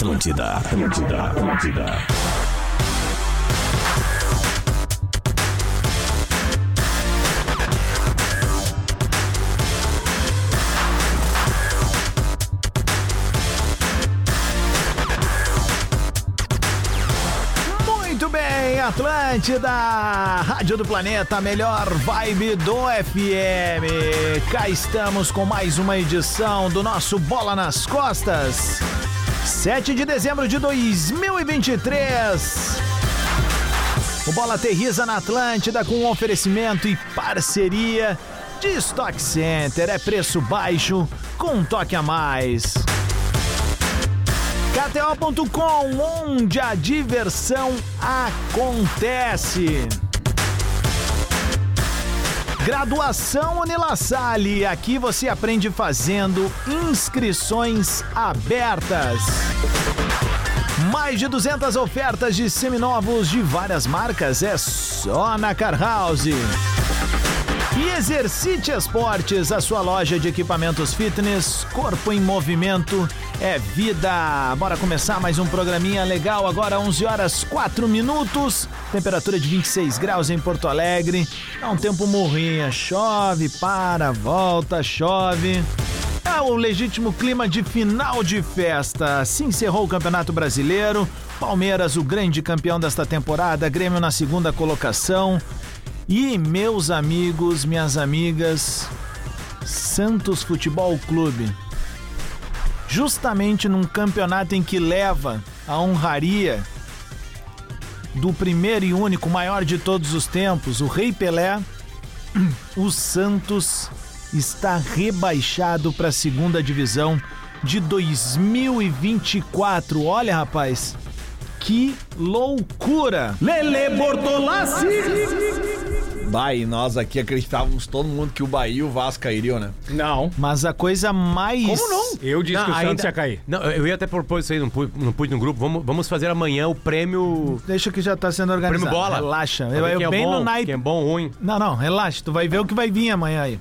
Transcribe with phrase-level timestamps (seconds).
[0.00, 1.98] Atlântida, Atlântida, Atlântida.
[17.84, 24.50] Muito bem, Atlântida, Rádio do Planeta, melhor vibe do FM.
[24.50, 28.89] Cá estamos com mais uma edição do nosso Bola nas Costas.
[29.60, 32.78] 7 de dezembro de 2023.
[34.26, 38.18] O Bola aterriza na Atlântida com um oferecimento e parceria
[38.58, 39.90] de Stock Center.
[39.90, 42.72] É preço baixo com um toque a mais.
[44.72, 45.90] KTO.com,
[46.24, 49.86] onde a diversão acontece.
[52.64, 56.52] Graduação Unilassalle, aqui você aprende fazendo
[56.90, 59.18] inscrições abertas.
[60.92, 66.26] Mais de 200 ofertas de seminovos de várias marcas é só na Car House.
[66.26, 73.08] E Exercite Esportes, a sua loja de equipamentos fitness, corpo em movimento,
[73.40, 74.54] é vida.
[74.56, 80.28] Bora começar mais um programinha legal, agora 11 horas 4 minutos, temperatura de 26 graus
[80.28, 81.26] em Porto Alegre,
[81.60, 85.62] é um tempo morrinha, chove, para, volta, chove.
[86.22, 89.24] É o legítimo clima de final de festa.
[89.24, 91.08] Se encerrou o Campeonato Brasileiro.
[91.40, 93.68] Palmeiras, o grande campeão desta temporada.
[93.68, 95.40] Grêmio na segunda colocação.
[96.06, 98.86] E meus amigos, minhas amigas,
[99.64, 101.50] Santos Futebol Clube.
[102.90, 106.62] Justamente num campeonato em que leva a honraria
[108.16, 111.60] do primeiro e único maior de todos os tempos, o Rei Pelé,
[112.76, 113.88] o Santos
[114.34, 117.22] está rebaixado para a segunda divisão
[117.62, 120.04] de 2024.
[120.04, 120.96] Olha, rapaz,
[121.60, 123.36] que loucura!
[123.40, 125.69] Lele Bortolassi!
[126.30, 129.70] Bah, e nós aqui acreditávamos todo mundo que o Bahia e o Vasco cairiam, né?
[129.88, 130.30] Não.
[130.38, 131.66] Mas a coisa mais.
[131.66, 132.18] Como não?
[132.22, 133.40] Eu disse Não, que o Santos ainda- ia cair.
[133.48, 135.58] Não, eu ia até propor isso aí, não pude, não pude no grupo.
[135.58, 137.60] Vamos, vamos fazer amanhã o prêmio.
[137.66, 138.80] Deixa que já tá sendo organizado.
[138.90, 139.16] Prêmio bola.
[139.16, 139.64] Relaxa.
[139.64, 140.70] Eu, eu quem é bem bom, no naipe.
[140.72, 141.30] É bom, ruim.
[141.40, 142.22] Não, não, relaxa.
[142.24, 143.58] Tu vai ver o que vai vir amanhã aí.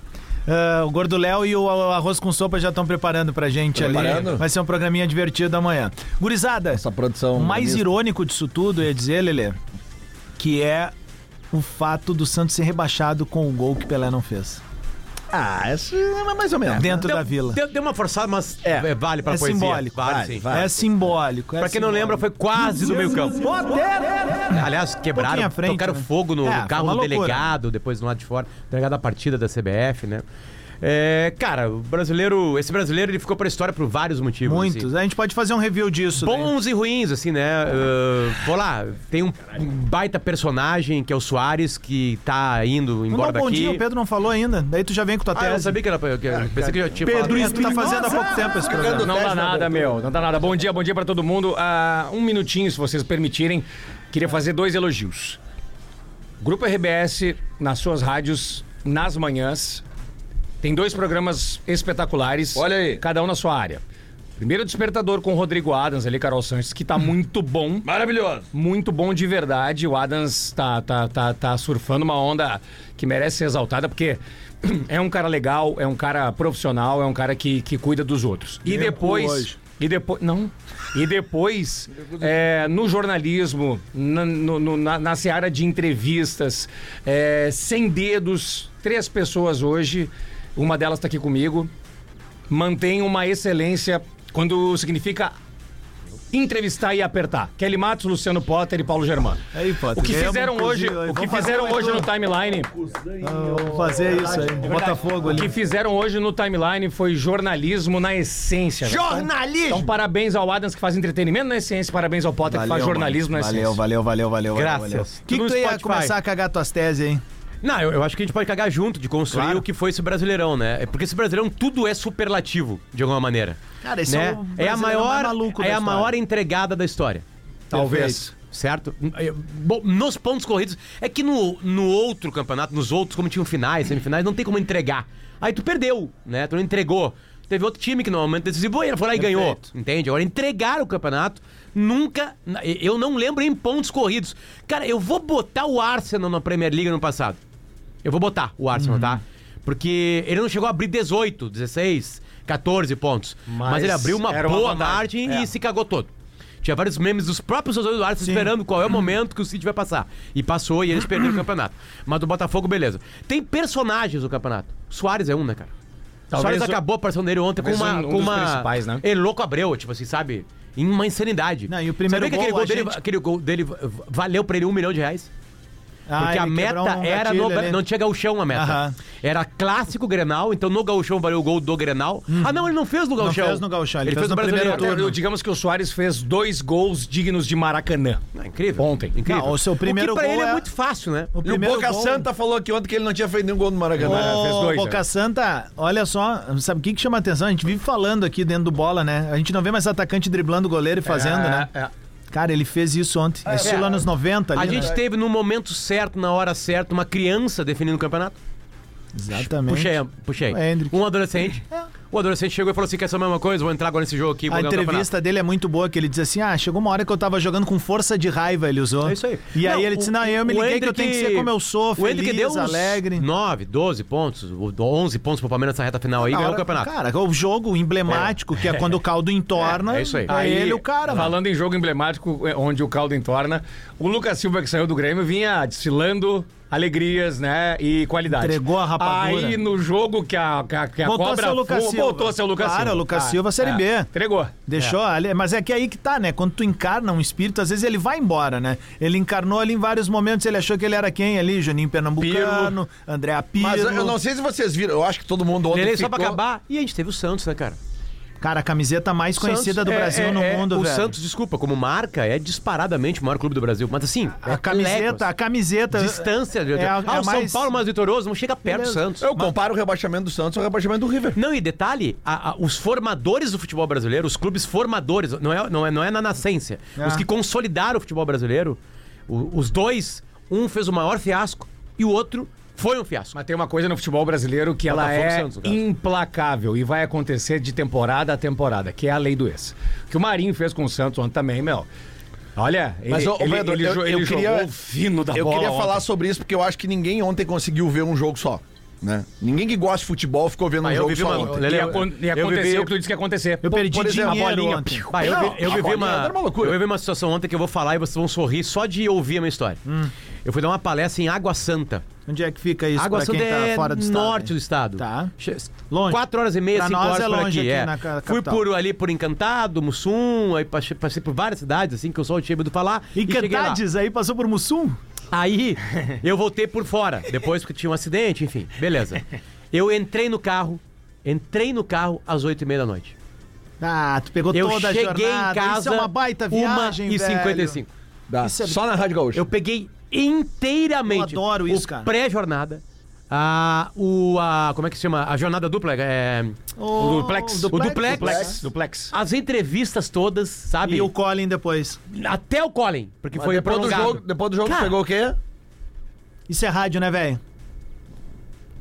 [0.48, 3.94] Ah, o Gordo Léo e o arroz com sopa já estão preparando pra gente ali.
[3.94, 4.38] Preparando?
[4.38, 5.92] Vai ser um programinha divertido amanhã.
[6.20, 7.38] Gurizada, Essa produção.
[7.38, 9.52] o mais irônico disso tudo, eu ia dizer, Lelê,
[10.38, 10.90] que é
[11.52, 14.62] o fato do Santos ser rebaixado com o gol que Pelé não fez.
[15.32, 16.82] Ah, essa é mais ou menos.
[16.82, 17.54] Dentro da vila.
[17.54, 18.78] Deu, deu uma forçada, mas É.
[18.78, 19.54] é, vale pra É poesia.
[19.60, 19.96] simbólico.
[19.96, 20.40] Vale, Vale, sim.
[20.40, 20.64] vale.
[20.64, 21.56] É simbólico.
[21.56, 22.02] é Pra quem não simbólico.
[22.12, 23.38] lembra, foi quase do meio campo.
[24.64, 26.02] Aliás, quebraram, à frente, tocaram né?
[26.08, 27.10] fogo no É, foi carro do loucura.
[27.10, 28.48] delegado, depois no lado de fora.
[28.72, 30.22] Delegado da partida da CBF, né?
[30.82, 34.56] É, cara, o brasileiro, esse brasileiro, ele ficou pra história por vários motivos.
[34.58, 34.86] Muitos.
[34.86, 34.98] assim.
[34.98, 36.26] A gente pode fazer um review disso.
[36.26, 36.32] né?
[36.32, 37.66] Bons e ruins, assim, né?
[37.66, 43.32] Uh, vou lá, tem um baita personagem que é o Soares, que tá indo embora
[43.32, 43.58] um bom daqui.
[43.58, 44.62] dia, o Pedro não falou ainda.
[44.62, 45.64] Daí tu já vem com tua Ah, eu tese.
[45.66, 46.00] sabia que era.
[46.00, 47.54] Que, eu pensei que eu já tinha Pedro, falado.
[47.54, 49.06] tu tá fazendo há pouco tempo esse programa.
[49.06, 50.02] Não dá nada, meu.
[50.02, 50.40] Não dá nada.
[50.40, 51.56] Bom dia, bom dia pra todo mundo.
[51.58, 53.64] Ah, um minutinho, se vocês permitirem.
[54.12, 55.40] Queria fazer dois elogios.
[56.42, 59.84] Grupo RBS, nas suas rádios, nas manhãs,
[60.62, 62.56] tem dois programas espetaculares.
[62.58, 62.98] Olha aí.
[62.98, 63.82] Cada um na sua área.
[64.38, 67.82] Primeiro Despertador com o Rodrigo Adams ali, Carol Sanches, que tá muito bom.
[67.84, 68.44] Maravilhoso.
[68.54, 69.86] Muito bom de verdade.
[69.86, 72.62] O Adams tá, tá, tá, tá surfando uma onda
[72.96, 74.18] que merece ser exaltada, porque
[74.88, 78.24] é um cara legal, é um cara profissional, é um cara que, que cuida dos
[78.24, 78.62] outros.
[78.64, 79.30] E depois.
[79.30, 79.58] hoje.
[79.78, 80.22] E depois.
[80.22, 80.50] Não.
[80.96, 81.90] E depois,
[82.22, 86.70] é, no jornalismo, na, no- no- na, na seara de entrevistas,
[87.06, 90.10] é, sem dedos, três pessoas hoje,
[90.56, 91.68] uma delas está aqui comigo,
[92.50, 94.02] mantém uma excelência
[94.34, 95.32] quando significa
[96.32, 97.50] entrevistar e apertar.
[97.58, 99.40] Kelly Matos, Luciano Potter e Paulo Germano.
[99.54, 101.10] Aí, Potter, O que ganhamos fizeram hoje, aí.
[101.10, 102.62] o que fizeram hoje no timeline,
[103.24, 104.70] Vamos fazer isso aí.
[104.70, 105.42] Botafogo o ali.
[105.42, 108.86] que fizeram hoje no timeline foi jornalismo na essência.
[108.86, 108.94] né?
[108.94, 109.66] Jornalismo!
[109.68, 113.32] Então, parabéns ao Adams que faz entretenimento na essência, parabéns ao Potter que faz jornalismo
[113.32, 113.44] mano.
[113.44, 113.74] na essência.
[113.74, 114.56] valeu, valeu, valeu, valeu.
[114.56, 114.92] Graças.
[114.92, 115.02] valeu.
[115.02, 115.82] O que, que tu ia Spotify.
[115.84, 117.22] começar a cagar tuas teses, hein?
[117.62, 119.60] Não, eu, eu acho que a gente pode cagar junto de construir Claro.
[119.60, 120.82] o que foi esse brasileirão, né?
[120.82, 123.58] É Porque esse brasileirão tudo é superlativo, de alguma maneira.
[123.84, 124.30] Cara, esse né?
[124.30, 124.44] é o é a
[124.76, 125.96] brasileiro maior, mais maluco é da a história.
[126.00, 127.24] maior entregada da história.
[127.70, 128.34] Talvez.
[128.52, 128.96] Certo?
[129.54, 130.78] Bom, nos pontos corridos.
[131.00, 134.58] É que no, no outro campeonato, nos outros, como tinham finais, semifinais, não tem como
[134.58, 135.08] entregar.
[135.40, 136.48] Aí tu perdeu, né?
[136.48, 137.14] Tu não entregou.
[137.48, 139.60] Teve outro time que no momento decisivo ele foi lá e ganhou.
[139.74, 140.10] Entende?
[140.10, 141.42] Agora, entregar o campeonato,
[141.76, 142.36] nunca.
[142.64, 144.36] Eu não lembro em pontos corridos.
[144.68, 147.38] Cara, eu vou botar o Arsenal na Premier League no passado.
[148.04, 149.02] Eu vou botar o Arsenal, Uhum.
[149.02, 149.20] tá?
[149.66, 153.36] Porque ele não chegou a abrir 18, 16, 14 pontos.
[153.48, 155.28] Mas, Mas ele abriu uma uma boa vantagem.
[155.28, 155.44] margem É.
[155.44, 156.08] e se cagou todo.
[156.62, 159.46] Tinha vários memes dos próprios torcedores do Arsenal esperando qual é o momento que o
[159.46, 160.10] City vai passar.
[160.36, 161.74] E passou e eles perderam o campeonato.
[162.06, 163.00] Mas do Botafogo, beleza.
[163.28, 164.68] Tem personagens no campeonato.
[164.90, 165.70] Soares é um, né, cara?
[166.30, 167.94] Talvez Soares o- acabou a participação dele ontem com uma.
[167.96, 168.40] um- um com uma...
[168.40, 169.00] principais, né?
[169.04, 170.46] Ele louco Abreu, tipo assim, sabe?
[170.76, 171.68] Em uma insanidade.
[171.68, 173.66] Não, e o primeiro Sabia que aquele gol, gol, dele, gente- aquele gol dele
[174.10, 175.32] valeu pra ele um milhão de reais?
[176.10, 177.46] Ah, Porque a meta um era no.
[177.58, 177.72] ali.
[177.72, 178.62] Não tinha gauchão a meta.
[178.64, 178.96] Aham.
[179.22, 182.24] Era clássico Grenal, então no gauchão valeu o gol do Grenal.
[182.44, 183.48] Ah, não, ele não fez no Não gauchão.
[183.48, 185.12] fez no gauchão, ele ele fez fez no no primeiro turno.
[185.12, 188.20] Digamos que o Soares fez dois gols dignos de Maracanã.
[188.40, 188.84] Ah, incrível.
[188.86, 189.12] Ontem.
[189.16, 189.44] Incrível.
[189.44, 190.50] Não, o seu primeiro o que pra gol ele é...
[190.50, 191.28] é- muito fácil, né?
[191.34, 193.46] O E o primeiro Boca gol- Santa falou aqui ontem que ele não tinha feito
[193.46, 194.36] nenhum gol no Maracanã.
[194.36, 195.04] Ô, fez dois, Boca né?
[195.04, 197.48] Santa, olha só, sabe o que, que chama atenção?
[197.48, 199.30] A gente vive falando aqui dentro do bola, né?
[199.32, 201.70] A gente não vê mais atacante driblando o goleiro e fazendo, É, né?
[201.74, 201.88] é.
[202.32, 203.42] Cara, ele fez isso ontem.
[203.46, 204.82] É, estilo anos 90 ali, A né?
[204.82, 208.36] gente teve no momento certo, na hora certa, uma criança definindo o campeonato.
[209.18, 209.76] Exatamente.
[209.76, 210.54] Puxei, puxei.
[210.56, 210.78] É.
[210.94, 211.64] Um adolescente.
[212.12, 213.64] O adolescente chegou e falou assim: quer saber uma coisa?
[213.64, 214.50] Vou entrar agora nesse jogo aqui.
[214.50, 216.58] Vou A ganhar o campeonato." entrevista dele é muito boa, que ele diz assim: Ah,
[216.58, 219.10] chegou uma hora que eu tava jogando com força de raiva, ele usou.
[219.10, 219.40] É isso aí.
[219.56, 221.50] E aí Não, ele disse: Não, eu me liguei que eu tenho que ser como
[221.50, 223.20] eu sou, o Hendrick feliz, deu uns alegre.
[223.20, 226.90] 9, 12 pontos, 11 pontos pro Palmeiras nessa reta final aí e ganhou o campeonato.
[226.90, 229.96] Cara, o jogo emblemático, que é quando o caldo entorna.
[229.96, 230.26] É, é isso aí.
[230.28, 231.22] É ele o cara, mano.
[231.30, 233.64] Falando em jogo emblemático, é, onde o caldo entorna,
[234.00, 237.76] o Lucas Silva, que saiu do Grêmio, vinha desfilando alegrias, né?
[237.80, 238.46] E qualidade.
[238.46, 239.48] Entregou a rapadura.
[239.48, 241.84] Aí no jogo que a, que a, que a Voltou a cobra ser o Lucas
[241.84, 241.98] Silva.
[242.04, 242.94] voltou o Lucas Claro, Silva.
[242.94, 243.76] o Lucas Ah, Silva, Série é.
[243.76, 244.00] B.
[244.02, 244.48] Entregou.
[244.68, 246.32] Deixou ali, mas é que aí que tá, né?
[246.32, 248.78] Quando tu encarna um espírito, às vezes ele vai embora, né?
[249.02, 251.62] Ele encarnou ali em vários momentos, ele achou que ele era quem ali?
[251.62, 253.70] Juninho Pernambucano, André Pirlo.
[253.70, 256.10] Mas eu não sei se vocês viram, eu acho que todo mundo ontem Ele ficou...
[256.10, 256.62] só pra acabar.
[256.70, 257.74] E a gente teve o Santos, né, cara?
[258.40, 260.96] Cara, a camiseta mais conhecida do Santos é- Brasil é- no é- mundo, o velho.
[260.96, 263.88] Santos, desculpa, como marca, é disparadamente o maior clube do Brasil.
[263.92, 266.00] Mas assim, A é camiseta, a camiseta.
[266.02, 266.60] Distância.
[266.60, 268.90] É a- ah, é o mais- São Paulo mais vitorioso, não chega perto do.
[268.94, 269.22] Santos.
[269.22, 271.34] Eu comparo o rebaixamento do Santos ao rebaixamento do River.
[271.36, 275.70] Não, e detalhe, a- a- os formadores do futebol brasileiro, os clubes formadores, não é,
[275.70, 277.08] não é, não é na nascência, É.
[277.08, 278.78] os que consolidaram o futebol brasileiro,
[279.28, 282.48] o- os dois, um fez o maior fiasco e o outro
[282.80, 283.34] foi um fiasco.
[283.36, 285.76] Mas tem uma coisa no futebol brasileiro que ela Botafogo é Santos, no caso.
[285.76, 289.76] implacável e vai acontecer de temporada a temporada, que é a lei do ex.
[290.08, 291.86] O que o Marinho fez com o Santos ontem também, meu.
[292.58, 295.24] Olha, ele, Mas, ô, ô, ele, Pedro, ele eu- jo- eu ele queria- jogou fino
[295.24, 295.82] da Eu bola queria ontem.
[295.82, 298.60] falar sobre isso porque eu acho que ninguém ontem conseguiu ver um jogo só.
[299.02, 299.24] Né?
[299.42, 301.60] Ninguém que gosta de futebol ficou vendo um Ah, eu jogo vivi só uma- ontem.
[301.62, 303.60] Lele, E, acon- e eu aconteceu vivi- o que tu disse que ia acontecer.
[303.64, 305.02] Eu perdi exemplo, dinheiro a bolinha, ontem.
[305.10, 307.56] Bah, eu, Não, vi- eu vivi uma, era uma eu vivi uma situação ontem que
[307.56, 309.78] eu vou falar e vocês vão sorrir só de ouvir a minha história.
[310.46, 312.04] Eu fui dar uma palestra em Água Santa.
[312.28, 314.14] Onde é que fica isso Água pra Santa quem tá é fora do estado?
[314.24, 314.98] norte do estado.
[314.98, 315.30] Tá.
[315.92, 316.12] Longe.
[316.12, 317.72] Quatro horas e meia, Pra cinco nós horas é por longe aqui.
[317.72, 317.86] aqui é.
[317.86, 322.20] na Fui por ali por Encantado, Mussum, aí passei, passei por várias cidades, assim, que
[322.20, 323.04] eu só tinha ouvido falar.
[323.16, 323.64] E cheguei lá.
[323.64, 324.92] Cantades aí passou por Mussum?
[325.32, 325.76] Aí
[326.24, 329.22] eu voltei por fora, depois porque tinha um acidente, enfim, beleza.
[329.74, 330.80] Eu entrei no carro,
[331.26, 333.16] entrei no carro às oito e meia da noite.
[333.82, 335.52] Ah, tu pegou Eu toda a cheguei jornada.
[335.52, 337.38] em casa Isso é uma baita viagem, uma e velho.
[337.40, 337.90] 55.
[338.28, 338.46] Dá.
[338.46, 339.40] Isso é- Só na Rádio Gaúcha.
[339.40, 342.04] Eu peguei inteiramente Eu adoro isso, o cara.
[342.04, 342.82] pré-jornada,
[343.30, 345.24] a, o, a, como é que se chama?
[345.26, 346.44] A jornada dupla, é,
[346.78, 347.64] O, duplex.
[347.64, 348.20] O duplex.
[348.20, 348.62] Duplex.
[348.62, 349.10] Duplex.
[349.14, 350.96] as entrevistas todas, sabe?
[350.96, 352.00] E o Colin depois.
[352.26, 354.14] Até o Colin, porque Mas foi depois, do prolongado.
[354.14, 355.36] jogo, depois do jogo Cara, pegou o quê?
[356.50, 357.40] Isso é rádio, né, velho?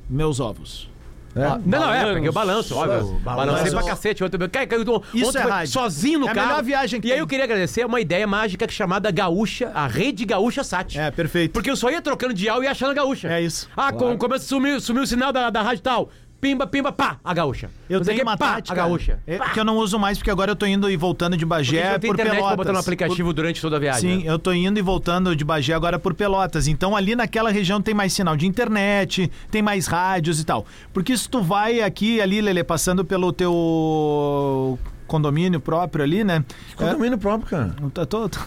[0.09, 0.89] Meus ovos.
[1.37, 3.21] Ah, não, não, é, peguei o balanço, óbvio.
[3.21, 4.25] Balancei pra cacete.
[4.25, 5.73] Ontem, cara, eu tô- Isso ontem é foi rádio.
[5.73, 6.49] sozinho no É a carro.
[6.49, 7.21] melhor viagem que E aí tem.
[7.21, 10.99] eu queria agradecer uma ideia mágica é chamada Gaúcha, a rede Gaúcha Sat.
[10.99, 11.53] É, perfeito.
[11.53, 13.29] Porque eu só ia trocando dial e ia achando a gaúcha.
[13.29, 13.69] É isso.
[13.77, 16.11] Ah, com, começa a sumir, sumiu o sinal da, da rádio tal.
[16.41, 17.69] Pimba, pimba, pá, a gaúcha.
[17.91, 18.73] Eu Não tenho que, uma pá, tática.
[18.73, 19.19] A gaúcha.
[19.27, 19.51] é, Pá.
[19.51, 22.07] que eu não uso mais, porque agora eu tô indo e voltando de Bagé por
[22.07, 22.57] internet pra Pelotas.
[22.59, 24.19] botar no aplicativo durante toda a Por- viagem.
[24.21, 24.31] Sim, né?
[24.31, 26.69] eu tô indo e voltando de Bagé agora por Pelotas.
[26.69, 30.65] Então ali naquela região tem mais sinal de internet, tem mais rádios e tal.
[30.93, 34.79] Porque se tu vai aqui, ali, Lele, passando pelo teu
[35.09, 36.45] condomínio próprio ali, né?
[36.77, 37.75] Condomínio próprio, cara.
[37.85, 38.41] É, tô- tô-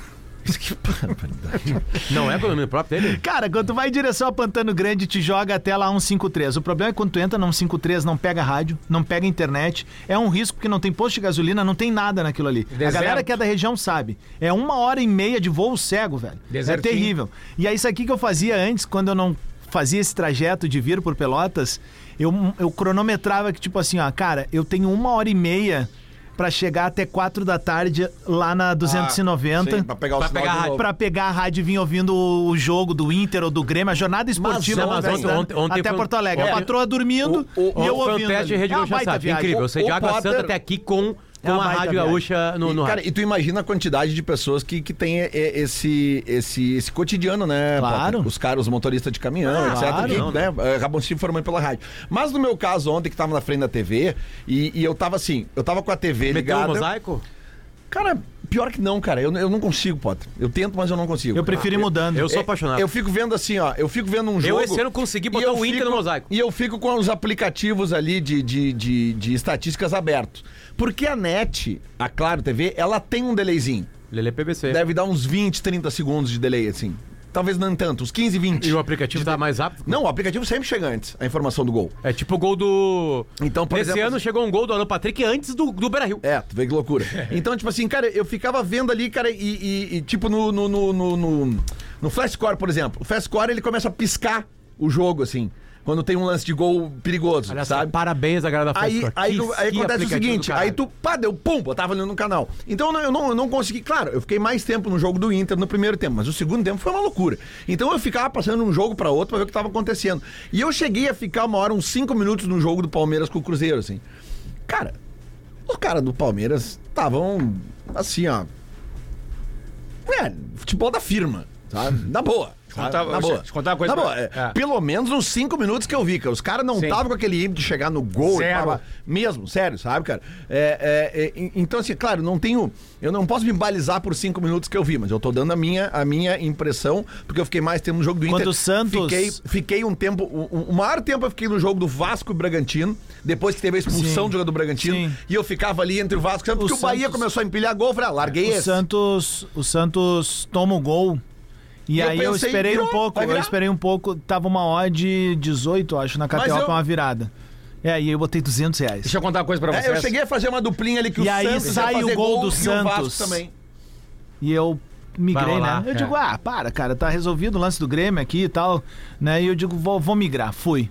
[2.11, 3.17] Não é pelo nome próprio dele?
[3.17, 6.57] Cara, quando tu vai em direção a Pantano Grande, te joga até lá um 153.
[6.57, 9.85] O problema é que quando tu entra num 153, não pega rádio, não pega internet.
[10.07, 12.67] É um risco porque não tem posto de gasolina, não tem nada naquilo ali.
[12.71, 12.93] A Deserto.
[12.93, 14.17] galera que é da região sabe.
[14.39, 16.39] É uma hora e meia de voo cego, velho.
[16.49, 16.91] Desertinho.
[16.91, 17.29] É terrível.
[17.57, 19.35] E é isso aqui que eu fazia antes, quando eu não
[19.69, 21.79] fazia esse trajeto de vir por Pelotas,
[22.19, 25.89] eu, eu cronometrava que, tipo assim, ó, cara, eu tenho uma hora e meia
[26.41, 29.77] pra chegar até quatro da tarde lá na 290.
[29.77, 30.77] Sim, pra pegar o Pra sinal pegar de a novo.
[30.77, 33.95] Pra pegar a rádio e vir ouvindo o jogo do Inter ou do Grêmio, a
[33.95, 36.43] jornada esportiva Mas, ontem, mas ontem- ontem até foi- Porto Alegre.
[36.43, 38.27] ontem- a patroa dormindo o- o- e eu Foi um ouvindo.
[38.27, 38.61] teste ali.
[38.61, 39.21] Rede é baita Sat.
[39.21, 39.43] viagem.
[39.43, 39.67] Incrível.
[39.69, 41.93] Você de Água Potter- Santa até aqui com, É com uma a Rádio.
[41.95, 43.09] Gaúcha no, no Cara, rádio.
[43.09, 46.91] e tu imagina a quantidade de pessoas que, que tem e- e- esse, esse, esse
[46.91, 47.77] cotidiano, né?
[47.79, 48.21] Claro.
[48.21, 49.79] Os caras, os motoristas de caminhão, Ah, etc.
[49.89, 50.07] claro.
[50.09, 51.79] que Não, né, acabam se informando pela rádio.
[52.09, 54.15] Mas no meu caso, ontem, que tava na frente da TV,
[54.47, 56.67] e, e eu tava assim, eu tava com a TV Meteu ligada.
[56.67, 57.21] mosaico?
[57.91, 58.17] Cara,
[58.49, 59.21] pior que não, cara.
[59.21, 60.27] Eu, eu não consigo, Potter.
[60.39, 61.37] Eu tento, mas eu não consigo.
[61.37, 62.17] Eu prefiro ir mudando.
[62.17, 62.79] Eu sou É, apaixonado.
[62.79, 63.73] Eu fico vendo assim, ó.
[63.77, 64.59] Eu fico vendo um jogo.
[64.59, 66.25] Eu esse ano consegui botar eu o Inter fico- no mosaico.
[66.31, 70.43] E eu fico com os aplicativos ali de, de, de, de estatísticas abertos.
[70.75, 73.85] Porque a net, a Claro TV, ela tem um delayzinho.
[74.11, 74.73] Lele PBC.
[74.73, 76.95] Deve dar uns 20, 30 segundos de delay, assim.
[77.33, 78.65] Talvez não tanto, uns 15, 20.
[78.67, 79.83] E o aplicativo tá mais rápido?
[79.87, 81.89] Não, o aplicativo sempre chega antes, a informação do gol.
[82.03, 83.25] É tipo o gol do.
[83.41, 85.89] Então, por Esse exemplo, ano assim- chegou um gol do Alan Patrick antes do, do
[85.89, 86.19] Beira Rio.
[86.23, 87.05] É, tu vê que loucura.
[87.31, 90.67] Então, tipo assim, cara, eu ficava vendo ali, cara, e, e- e, tipo no, no,
[90.67, 91.63] no, no, no,
[92.01, 93.01] no Flash Score, por exemplo.
[93.01, 94.45] O Flash Score, ele começa a piscar
[94.77, 95.49] o jogo, assim,
[95.83, 97.91] quando tem um lance de gol perigoso, Aliás, sabe?
[97.91, 101.33] parabéns a galera da Aí, aí, aí Que- acontece o seguinte, aí tu, pá, deu
[101.33, 102.49] pum, botava ali no canal.
[102.67, 105.17] Então eu não, eu não, eu não consegui, claro, eu fiquei mais tempo no jogo
[105.17, 107.37] do Inter no primeiro tempo, mas o segundo tempo foi uma loucura.
[107.67, 110.21] Então eu ficava passando de um jogo pra outro pra ver o que tava acontecendo.
[110.53, 113.39] E eu cheguei a ficar uma hora, uns cinco minutos no jogo do Palmeiras com
[113.39, 113.99] o Cruzeiro, assim.
[114.67, 114.93] Cara,
[115.67, 117.53] os caras do Palmeiras estavam
[117.95, 118.45] assim, ó.
[120.07, 122.09] É, futebol da firma, sabe?
[122.09, 122.51] Na boa.
[122.73, 123.33] Contar- Na boa.
[123.37, 124.19] deixa eu contar uma coisa Na boa.
[124.19, 124.47] é, é.
[124.53, 126.31] Pelo menos nos cinco minutos que eu vi, cara.
[126.31, 128.41] Os caras não estavam com aquele ímpeto de chegar no gol.
[128.41, 130.21] e tava- mesmo, sério, sabe, cara?
[130.49, 132.71] É, é, é, então, assim, claro, não tenho.
[133.01, 135.51] Eu não posso me balizar por cinco minutos que eu vi, mas eu tô dando
[135.51, 138.37] a minha, a minha impressão, porque eu fiquei mais tempo no jogo do Inter.
[138.39, 140.23] Quando o Santos- Fiquei, fiquei um tempo.
[140.23, 143.77] O, o maior tempo eu fiquei no jogo do Vasco e Bragantino, depois que teve
[143.77, 144.29] a expulsão Sim.
[144.29, 144.95] do jogador do Bragantino.
[144.95, 145.11] Sim.
[145.29, 147.41] E eu ficava ali entre o Vasco e o Santos, porque o, Bahia Santos- começou
[147.41, 147.89] a empilhar gol.
[147.89, 148.63] Eu falei, ah, larguei O esse.
[148.63, 151.19] Santos, o Santos toma o gol.
[151.91, 154.15] E, E eu aí eu, pensei, esperei virou, um pouco, vai eu esperei um pouco,
[154.15, 157.29] tava uma odd 18, acho, na KTO eu- pra uma virada.
[157.83, 159.01] É, e aí eu botei 200 reais.
[159.01, 159.85] Deixa eu contar uma coisa pra vocês.
[159.85, 161.95] É, eu cheguei a fazer uma duplinha ali que E o aí Santos ia sai
[161.95, 163.17] o fazer gol do e o Vasco Santos.
[163.17, 163.51] também.
[164.41, 164.79] E eu
[165.17, 165.83] migrei, né?
[165.85, 165.95] Eu é.
[165.95, 168.81] digo, ah, para, cara, tá resolvido o lance do Grêmio aqui e tal,
[169.19, 169.43] né?
[169.43, 170.53] E eu digo, vou, vou migrar.
[170.53, 170.89] Fui.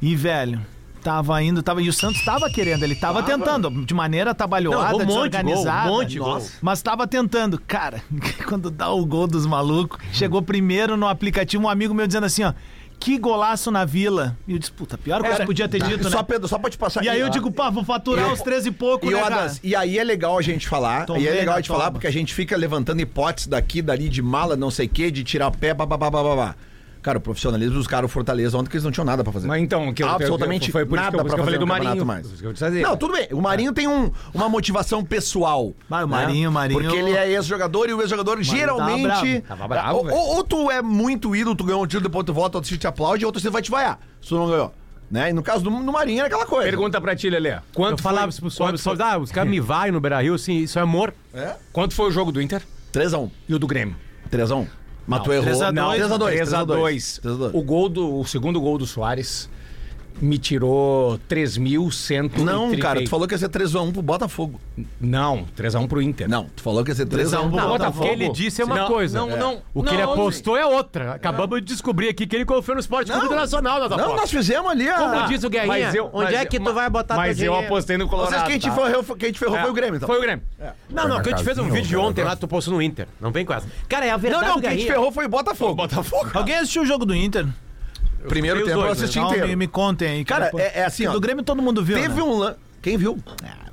[0.00, 0.60] E, velho,
[1.06, 5.04] tava indo, tava, e o Santos tava querendo, ele tava tentando, de maneira atabalhoada, Não,
[5.04, 5.88] um monte de gol, desorganizada.
[5.88, 6.42] um monte gol.
[6.60, 7.60] Mas tava tentando.
[7.64, 8.02] Cara,
[8.48, 12.42] quando dá o gol dos malucos, chegou primeiro no aplicativo um amigo meu dizendo assim,
[12.42, 12.52] ó,
[12.98, 14.36] que golaço na vila.
[14.48, 16.10] E eu disse, puta, pior coisa que podia ter dito, né?
[16.10, 18.70] Só, Pedro, só pra te passar E aí eu digo, pá, vou faturar os 13
[18.70, 19.24] e pouco, E, né, o?
[19.24, 22.08] Adas, e aí é legal a gente falar, e é legal a gente falar, porque
[22.08, 25.52] a gente fica levantando hipóteses daqui, dali, de mala, não sei o quê, de tirar
[25.52, 26.56] pé, babá, babá.
[27.06, 29.46] Cara, o profissionalismo dos caras, o Fortaleza, ontem que eles não tinham nada pra fazer.
[29.46, 31.54] Mas então, que eu- Absolutamente foi por isso que nada eu, pra que eu falei
[31.54, 32.04] fazer do Marinho.
[32.04, 32.26] mais.
[32.82, 33.28] Não, tudo bem.
[33.30, 35.72] O Marinho tem um- uma motivação pessoal.
[35.88, 39.40] Mas o Marinho, o Marinho- Porque ele é ex-jogador e o ex-jogador geralmente.
[39.42, 40.16] Tava bravo, ou, velho.
[40.16, 42.86] ou, ou tu é muito ídolo, tu ganhou um tiro, depois tu volta, outro te
[42.88, 44.00] aplaude, e outro você vai te vaiar.
[44.20, 44.74] Se tu não ganhou.
[45.08, 45.30] Né?
[45.30, 46.68] E no caso do, do Marinho era aquela coisa.
[46.68, 47.56] Pergunta pra ti, Lelê.
[47.72, 50.34] Quanto Eu falava pro pessoal, quanto, foi, ah, os caras me vai no Beira Rio,
[50.34, 51.14] assim, isso é amor.
[51.32, 51.54] É?
[51.72, 53.30] quanto foi o jogo do Inter 3x1.
[53.48, 53.94] e o do Grêmio?
[54.28, 54.66] 3x1.
[55.06, 55.44] Mas tu errou.
[55.44, 56.02] 3 a 2.
[56.02, 56.18] 3x2.
[56.18, 57.20] 3x2.
[57.22, 57.50] 3x2.
[57.54, 58.18] O gol do.
[58.20, 59.48] O segundo gol do Soares
[60.20, 62.38] me tirou 3.130.
[62.42, 64.60] Não, cara, tu falou que ia ser 3x1 pro Botafogo.
[65.00, 66.28] Não, 3x1 pro Inter.
[66.28, 68.04] Não, tu falou que ia ser 3x1 pro Não, o Botafogo.
[68.06, 69.18] que ele disse é uma Não, coisa.
[69.18, 69.36] não, É.
[69.36, 71.12] não, O que ele não, apostou é outra.
[71.14, 73.26] Acabamos de descobrir aqui que ele confiou no esporte Clube Não.
[73.26, 74.94] Internacional nas Não, nós fizemos ali a...
[74.98, 77.54] Como diz o Guerrinha, Mas eu- onde mas é que tu vai botar Mas eu
[77.54, 78.32] apostei no Colorado.
[78.32, 78.74] Vocês quem te tá?
[78.74, 80.06] ferrou, quem te ferrou É, foi o Grêmio, então.
[80.06, 80.44] Foi o Grêmio.
[80.90, 83.06] Não, não, quem te fez um vídeo ontem lá, tu postou no Inter.
[83.20, 83.66] Não vem com essa.
[83.88, 85.74] Cara, é a Não, verdade não, do quem te ferrou foi o Botafogo.
[85.74, 86.30] Botafogo.
[86.34, 87.46] Alguém assistiu o jogo do Inter?
[88.28, 89.02] Primeiro Eu tempo eu dois, né?
[89.04, 89.48] assisti Não, inteiro.
[89.48, 90.24] me, me contem aí.
[90.24, 91.12] Cara, é- é assim, ó.
[91.12, 92.22] Do Grêmio todo mundo viu, Teve né?
[92.22, 92.54] um.
[92.82, 93.18] Quem viu?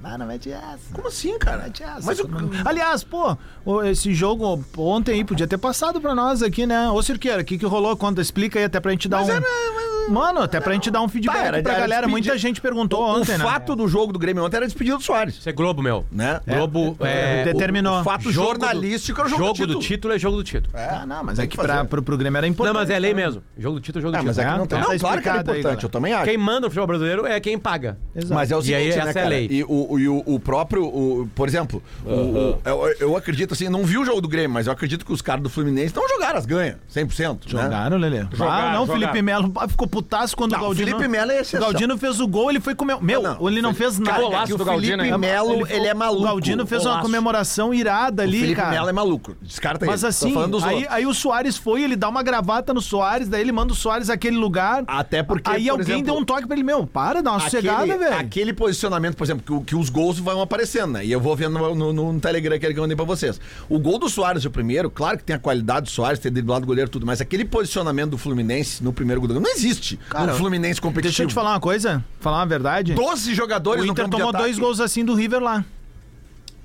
[0.03, 0.79] Ah, não mete essa.
[0.93, 1.63] Como assim, cara?
[1.63, 2.01] Mete essa.
[2.03, 2.27] Mas o...
[2.27, 6.89] mundo- Aliás, pô, o- esse jogo ontem aí podia ter passado pra nós aqui, né?
[6.89, 7.95] Ô, Cirqueira, o que que rolou?
[7.95, 9.31] Conta, explica aí até pra gente dar Mas um...
[9.31, 12.07] era- mas- Mano, até pra gente dar um feedback Tá, era- pra era galera.
[12.09, 13.45] Muita gente perguntou o, ontem, o né?
[13.45, 16.05] fato do jogo do Grêmio ontem era despedido do Soares, Isso é Globo, meu.
[16.11, 16.41] né?
[16.45, 17.39] Globo é...
[17.39, 18.01] É, determinou.
[18.01, 19.79] O fato jogo jornalístico era o jogo, Jogo do título.
[19.79, 20.73] do título é jogo do título.
[20.75, 22.73] Ah, não, mas é que que pra, pro, pro Grêmio era importante.
[22.73, 23.23] Não, mas é lei né?
[23.23, 23.41] mesmo.
[23.57, 24.35] Jogo do título é jogo do Ah, título.
[24.35, 24.79] mas é que não tem.
[24.81, 26.25] Tá Não, claro que aí, importante, eu também acho.
[26.25, 27.97] Quem manda no futebol brasileiro é quem paga.
[28.13, 28.33] Exato.
[28.33, 29.27] Mas é o E seguinte, aí, né, essa é a cara?
[29.29, 29.47] lei.
[29.49, 33.69] E o, e o, o próprio, o- por exemplo, o- o- eu, eu acredito assim,
[33.69, 36.07] não vi o jogo do Grêmio, mas eu acredito que os caras do Fluminense não
[36.07, 37.29] jogaram as ganhas, 100%.
[37.53, 37.61] Né?
[37.63, 38.25] Jogaram, Lelê.
[38.31, 39.01] Jogaram, ah, não, o jogaram.
[39.01, 40.87] Felipe Melo ah, ficou putaço quando Não, o o Galdino...
[40.87, 41.59] Felipe Melo é O exceção.
[41.61, 42.97] Galdino fez o gol, ele foi comer...
[43.01, 44.45] Meu, Não, ele não fez nada.
[44.45, 45.17] que o do Galdino, Felipe hein?
[45.19, 46.21] Melo, ele, é maluco.
[46.21, 48.69] O Galdino fez uma comemoração irada O ali, Felipe cara.
[48.71, 49.35] Melo é maluco.
[49.41, 50.09] Descarta Mas ele.
[50.09, 53.41] Assim, falando dos aí, aí o Soares foi, ele dá uma gravata no Soares, daí
[53.41, 54.83] ele manda o Soares naquele lugar.
[54.87, 57.39] Até porque, Aí por alguém exemplo, deu um toque pra ele, meu, para, dá uma
[57.39, 58.15] sossegada, aquele, velho.
[58.17, 61.05] aquele posicionamento, por exemplo, que, o- que os gols vão aparecendo, né?
[61.05, 63.39] E eu vou vendo no, no, no Telegram aquele que eu mandei pra vocês.
[63.67, 66.63] O gol do Soares, o primeiro, claro que tem a qualidade do Soares, ter driblado
[66.63, 70.31] o goleiro tudo, mas aquele posicionamento do Fluminense no primeiro gol do não existe Cara,
[70.31, 71.09] no Fluminense competitivo.
[71.09, 72.93] Deixa eu te falar uma coisa, falar uma verdade.
[72.93, 75.65] 12 jogadores O no Inter campo de tomou dois gols assim do River lá.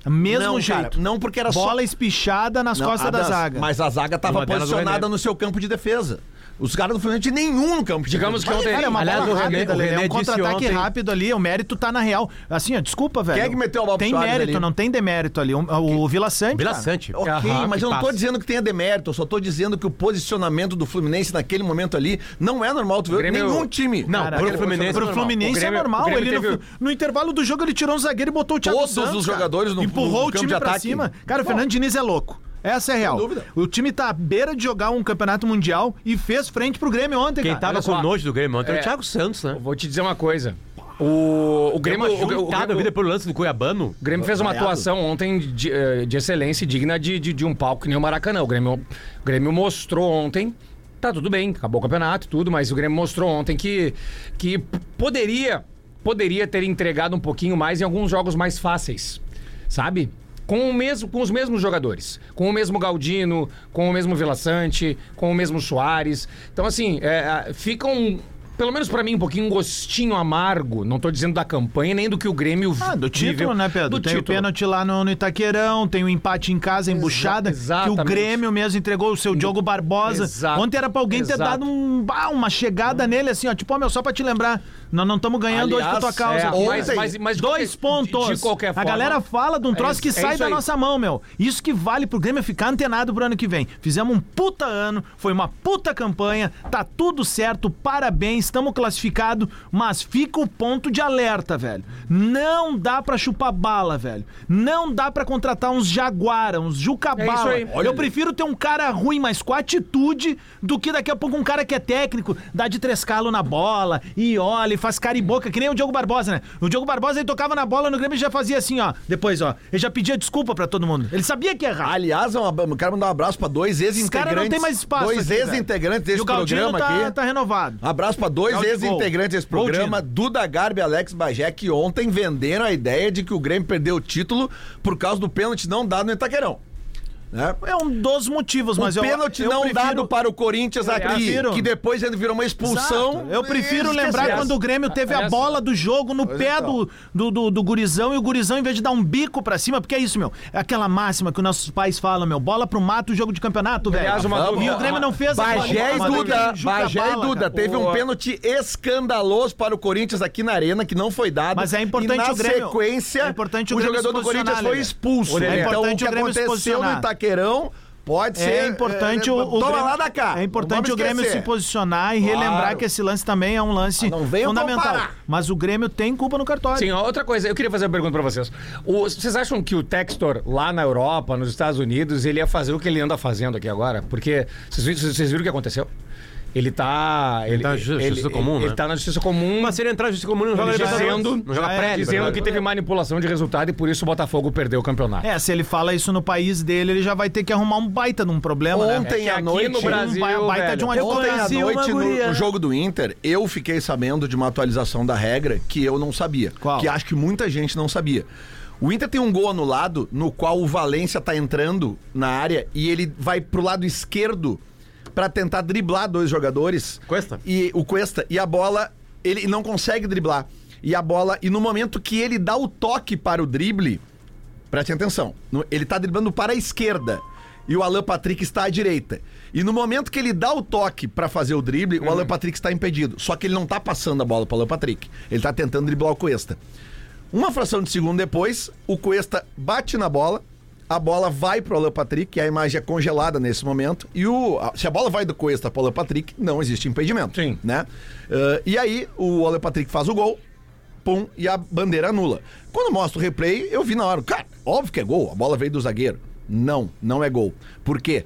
[0.05, 0.81] Mesmo não, jeito.
[0.81, 1.81] Cara, não porque era Bola só...
[1.81, 3.59] espichada nas Não, costas da zaga.
[3.59, 6.21] Mas a zaga tava Uma delas do posicionada no seu campo de defesa.
[6.59, 8.09] Os caras do Fluminense nenhum no campo.
[8.09, 10.05] Digamos que ontem- Cara, é uma Aliás, bola o René- rápida, o Lelê, é René
[10.05, 12.29] um contra-ataque ontem- rápido ali, o mérito tá na real.
[12.49, 13.37] Assim, ó, desculpa, velho.
[13.39, 14.59] Quem é que meteu a bola pro Tem mérito, ali?
[14.59, 15.53] não tem demérito ali.
[15.55, 16.57] O, o Vila Sante.
[16.57, 16.73] Vila.
[16.73, 17.15] Sante.
[17.15, 18.13] Ok, Aham, mas eu não tô passa.
[18.17, 21.95] dizendo que tenha demérito, eu só tô dizendo que o posicionamento do Fluminense naquele momento
[21.95, 23.01] ali não é normal.
[23.03, 24.03] Tu vê Grêmio- nenhum time.
[24.07, 25.13] Não, Cara, pro Fluminense pro é normal.
[25.13, 26.01] Fluminense é normal.
[26.01, 28.57] o Grêmio ele no- teve- no, intervalo do jogo ele tirou um zagueiro e botou
[28.57, 31.11] o Thiago Todos Santos, os jogadores no- empurrou no o time pra cima.
[31.25, 31.45] Cara, o.
[31.45, 32.39] Fernando Diniz é louco.
[32.63, 33.17] Essa é a real.
[33.17, 33.45] dúvida.
[33.55, 37.19] O time tá à beira de jogar um campeonato mundial e fez frente pro Grêmio
[37.19, 37.59] ontem, Quem cara.
[37.61, 38.01] tava olha com só.
[38.01, 38.81] nojo do Grêmio ontem era É.
[38.81, 39.57] o Thiago Santos, né?
[39.61, 40.55] Vou te dizer uma coisa.
[40.99, 42.05] O, o Grêmio.
[42.07, 43.95] Grêmio, o- o- o- juntada o- vida pelo lance do Cuiabano.
[44.01, 47.45] O Grêmio fez uma atuação ontem de, eh, de excelência e digna de, de, de
[47.45, 48.43] um palco que nem o Maracanã.
[48.43, 48.79] O Grêmio, o
[49.25, 50.53] Grêmio mostrou ontem.
[50.99, 53.93] Tá tudo bem, acabou o campeonato e tudo, mas o Grêmio mostrou ontem que,
[54.37, 54.59] que
[54.97, 55.63] poderia,
[56.03, 59.21] poderia ter entregado um pouquinho mais em alguns jogos mais fáceis,
[59.69, 60.09] sabe?
[60.49, 62.19] Com, o mesmo, com os mesmos jogadores.
[62.33, 66.27] Com o mesmo Galdino, com o mesmo Vila Sante, com o mesmo Soares.
[66.51, 68.17] Então, assim, é, fica um.
[68.59, 70.83] Pelo menos pra mim, um pouquinho um gostinho amargo.
[70.83, 73.53] Não tô dizendo da campanha, nem do que o Grêmio Ah, do título, viveu.
[73.53, 73.89] né, Pedro?
[73.91, 74.35] Do tem o título.
[74.35, 77.95] pênalti lá no, no Itaquerão, tem o empate em casa, embuchada, que o.
[78.03, 80.25] Grêmio mesmo entregou o seu Diogo Barbosa.
[80.25, 80.61] Exato.
[80.61, 81.51] Ontem era pra alguém ter Exato.
[81.51, 84.61] dado um, ah, uma chegada nele, assim, ó, tipo, ó, meu, só pra te lembrar,
[84.91, 86.57] nós não estamos ganhando hoje por tua Aliás, causa.
[86.61, 88.27] É, mas, mas, mas Dois pontos.
[88.27, 88.81] De, de qualquer forma.
[88.89, 90.51] A galera fala de um troço É que isso- é sai isso da aí.
[90.51, 91.21] nossa mão, meu.
[91.39, 93.65] Isso que vale pro Grêmio ficar antenado pro ano que vem.
[93.79, 100.01] Fizemos um puta ano, foi uma puta campanha, tá tudo certo, parabéns, estamos classificados, mas
[100.01, 101.83] fica o ponto de alerta, velho.
[102.09, 104.25] Não dá pra chupar bala, velho.
[104.47, 107.67] Não dá pra contratar uns Jaguara, uns Juca É aí.
[107.85, 111.43] Eu prefiro ter um cara ruim, mas com atitude, do que daqui a pouco um
[111.43, 115.21] cara que é técnico, dá de trescalo na bola e olha e faz cara e
[115.21, 116.41] boca, que nem o Diogo Barbosa, né?
[116.59, 118.93] O Diogo Barbosa ele tocava na bola no Grêmio e já fazia assim, ó.
[119.07, 119.55] Depois, ó.
[119.71, 121.07] Ele já pedia desculpa pra todo mundo.
[121.11, 121.93] Ele sabia que ia errar.
[121.93, 124.43] Aliás, é eu quero mandar um abraço pra dois Esse cara ex-integrantes.
[124.43, 125.05] não tem mais espaço.
[125.05, 127.11] Dois ex-integrantes E desse o programa tá, aqui.
[127.11, 127.77] tá renovado.
[127.81, 130.01] Abraço pra dois ex-integrantes desse programa.
[130.01, 133.97] Duda Garbi e Alex Bagé, que ontem venderam a ideia de que o Grêmio perdeu
[133.97, 134.49] o título
[134.81, 136.59] por causa do pênalti não dado no Itaquerão.
[137.31, 137.55] Né?
[137.67, 140.89] É um dos motivos, mas o eu pênalti eu não prefiro- dado para o Corinthians
[140.89, 143.11] aqui, prefiro- que depois ainda virou uma expulsão.
[143.11, 143.27] Exato.
[143.29, 146.87] Eu prefiro lembrar quando o Grêmio teve a bola do jogo no pé então.
[147.13, 149.79] do, do, do, gurizão e o gurizão, em vez de dar um bico pra cima,
[149.79, 150.33] porque é isso, meu.
[150.51, 152.39] É aquela máxima que os nossos pais falam, meu.
[152.39, 154.01] Bola pro mato, jogo de campeonato, velho.
[154.05, 157.15] Aliás, uma E dúvida- o Grêmio não fez a Bagé e bola, Duda, Bagé e
[157.15, 157.49] Duda, cara.
[157.51, 161.57] teve um pênalti escandaloso para o Corinthians aqui na arena, que não foi dado.
[161.57, 164.23] Mas é importante e na o Grêmio- sequência, é importante o o, Grêmio jogador do
[164.25, 165.43] Corinthians foi expulso.
[165.43, 167.01] É então, o importante que o Grêmio se aconteceu no posicionar.
[168.05, 168.49] Pode ser...
[168.49, 170.39] É importante é, o, o Toma Grêmio, lá da cá.
[170.39, 172.77] É importante o Grêmio se posicionar e relembrar Claro.
[172.77, 174.65] que esse lance também é um lance Ah, fundamental.
[174.83, 175.15] comparar.
[175.27, 176.79] Mas o Grêmio tem culpa no cartório.
[176.79, 178.51] Sim, outra coisa, eu queria fazer uma pergunta pra vocês.
[178.83, 182.73] O- vocês acham que o Textor lá na Europa, nos Estados Unidos, ele ia fazer
[182.73, 184.01] o que ele anda fazendo aqui agora?
[184.09, 185.87] Porque vocês, vocês viram o que aconteceu?
[186.53, 187.43] Ele tá.
[187.45, 188.65] Ele, tá na justiça ele- comum, ele, né?
[188.67, 189.61] ele tá na justiça comum.
[189.61, 191.97] Mas se ele entrar na justiça comum, não joga dizendo, Não joga já é, pré
[191.97, 195.25] dizendo que teve manipulação de resultado e por isso o Botafogo perdeu o campeonato.
[195.25, 197.87] É, se ele fala isso no país dele, ele já vai ter que arrumar um
[197.87, 198.99] baita de um problema, né?
[198.99, 199.69] Ontem É que à aqui noite...
[199.69, 202.73] no Brasil, um baita velho, de um Ontem à noite, Uma no, no jogo do
[202.73, 206.51] Inter, eu fiquei sabendo de uma atualização da regra que eu não sabia.
[206.59, 206.79] Qual?
[206.79, 208.25] Que acho que muita gente não sabia.
[208.81, 212.89] O Inter tem um gol anulado no qual o Valência tá entrando na área e
[212.89, 214.59] ele vai pro lado esquerdo
[215.19, 217.01] pra tentar driblar dois jogadores.
[217.05, 217.41] Cuesta?
[217.45, 218.89] E o Cuesta e a bola
[219.21, 220.47] ele não consegue driblar.
[220.81, 223.99] E a bola e no momento que ele dá o toque para o drible,
[224.71, 225.33] Prestem atenção.
[225.69, 227.19] Ele tá driblando para a esquerda.
[227.67, 229.19] E o Alan Patrick está à direita.
[229.53, 232.57] E no momento que ele dá o toque para fazer o drible, o Alan Patrick
[232.57, 233.19] está impedido.
[233.19, 235.09] Só que ele não tá passando a bola para o Alan Patrick.
[235.29, 236.57] Ele tá tentando driblar o Cuesta.
[237.33, 240.41] Uma fração de segundo depois, o Cuesta bate na bola,
[240.89, 244.07] a bola vai pro Alan Patrick, e a imagem é congelada nesse momento.
[244.13, 247.39] E o, se a bola vai do Cuesta pro Alan Patrick, não existe impedimento.
[247.39, 247.59] Sim.
[247.63, 247.85] Né?
[248.31, 250.39] Ah, e aí, o Alan Patrick faz o gol,
[251.03, 252.41] pum, e a bandeira anula.
[252.73, 255.55] Quando mostra o replay, eu vi na hora, cara, óbvio que é gol, a bola
[255.55, 256.19] veio do zagueiro.
[256.49, 257.53] Não, não é gol.
[257.83, 258.25] Por quê?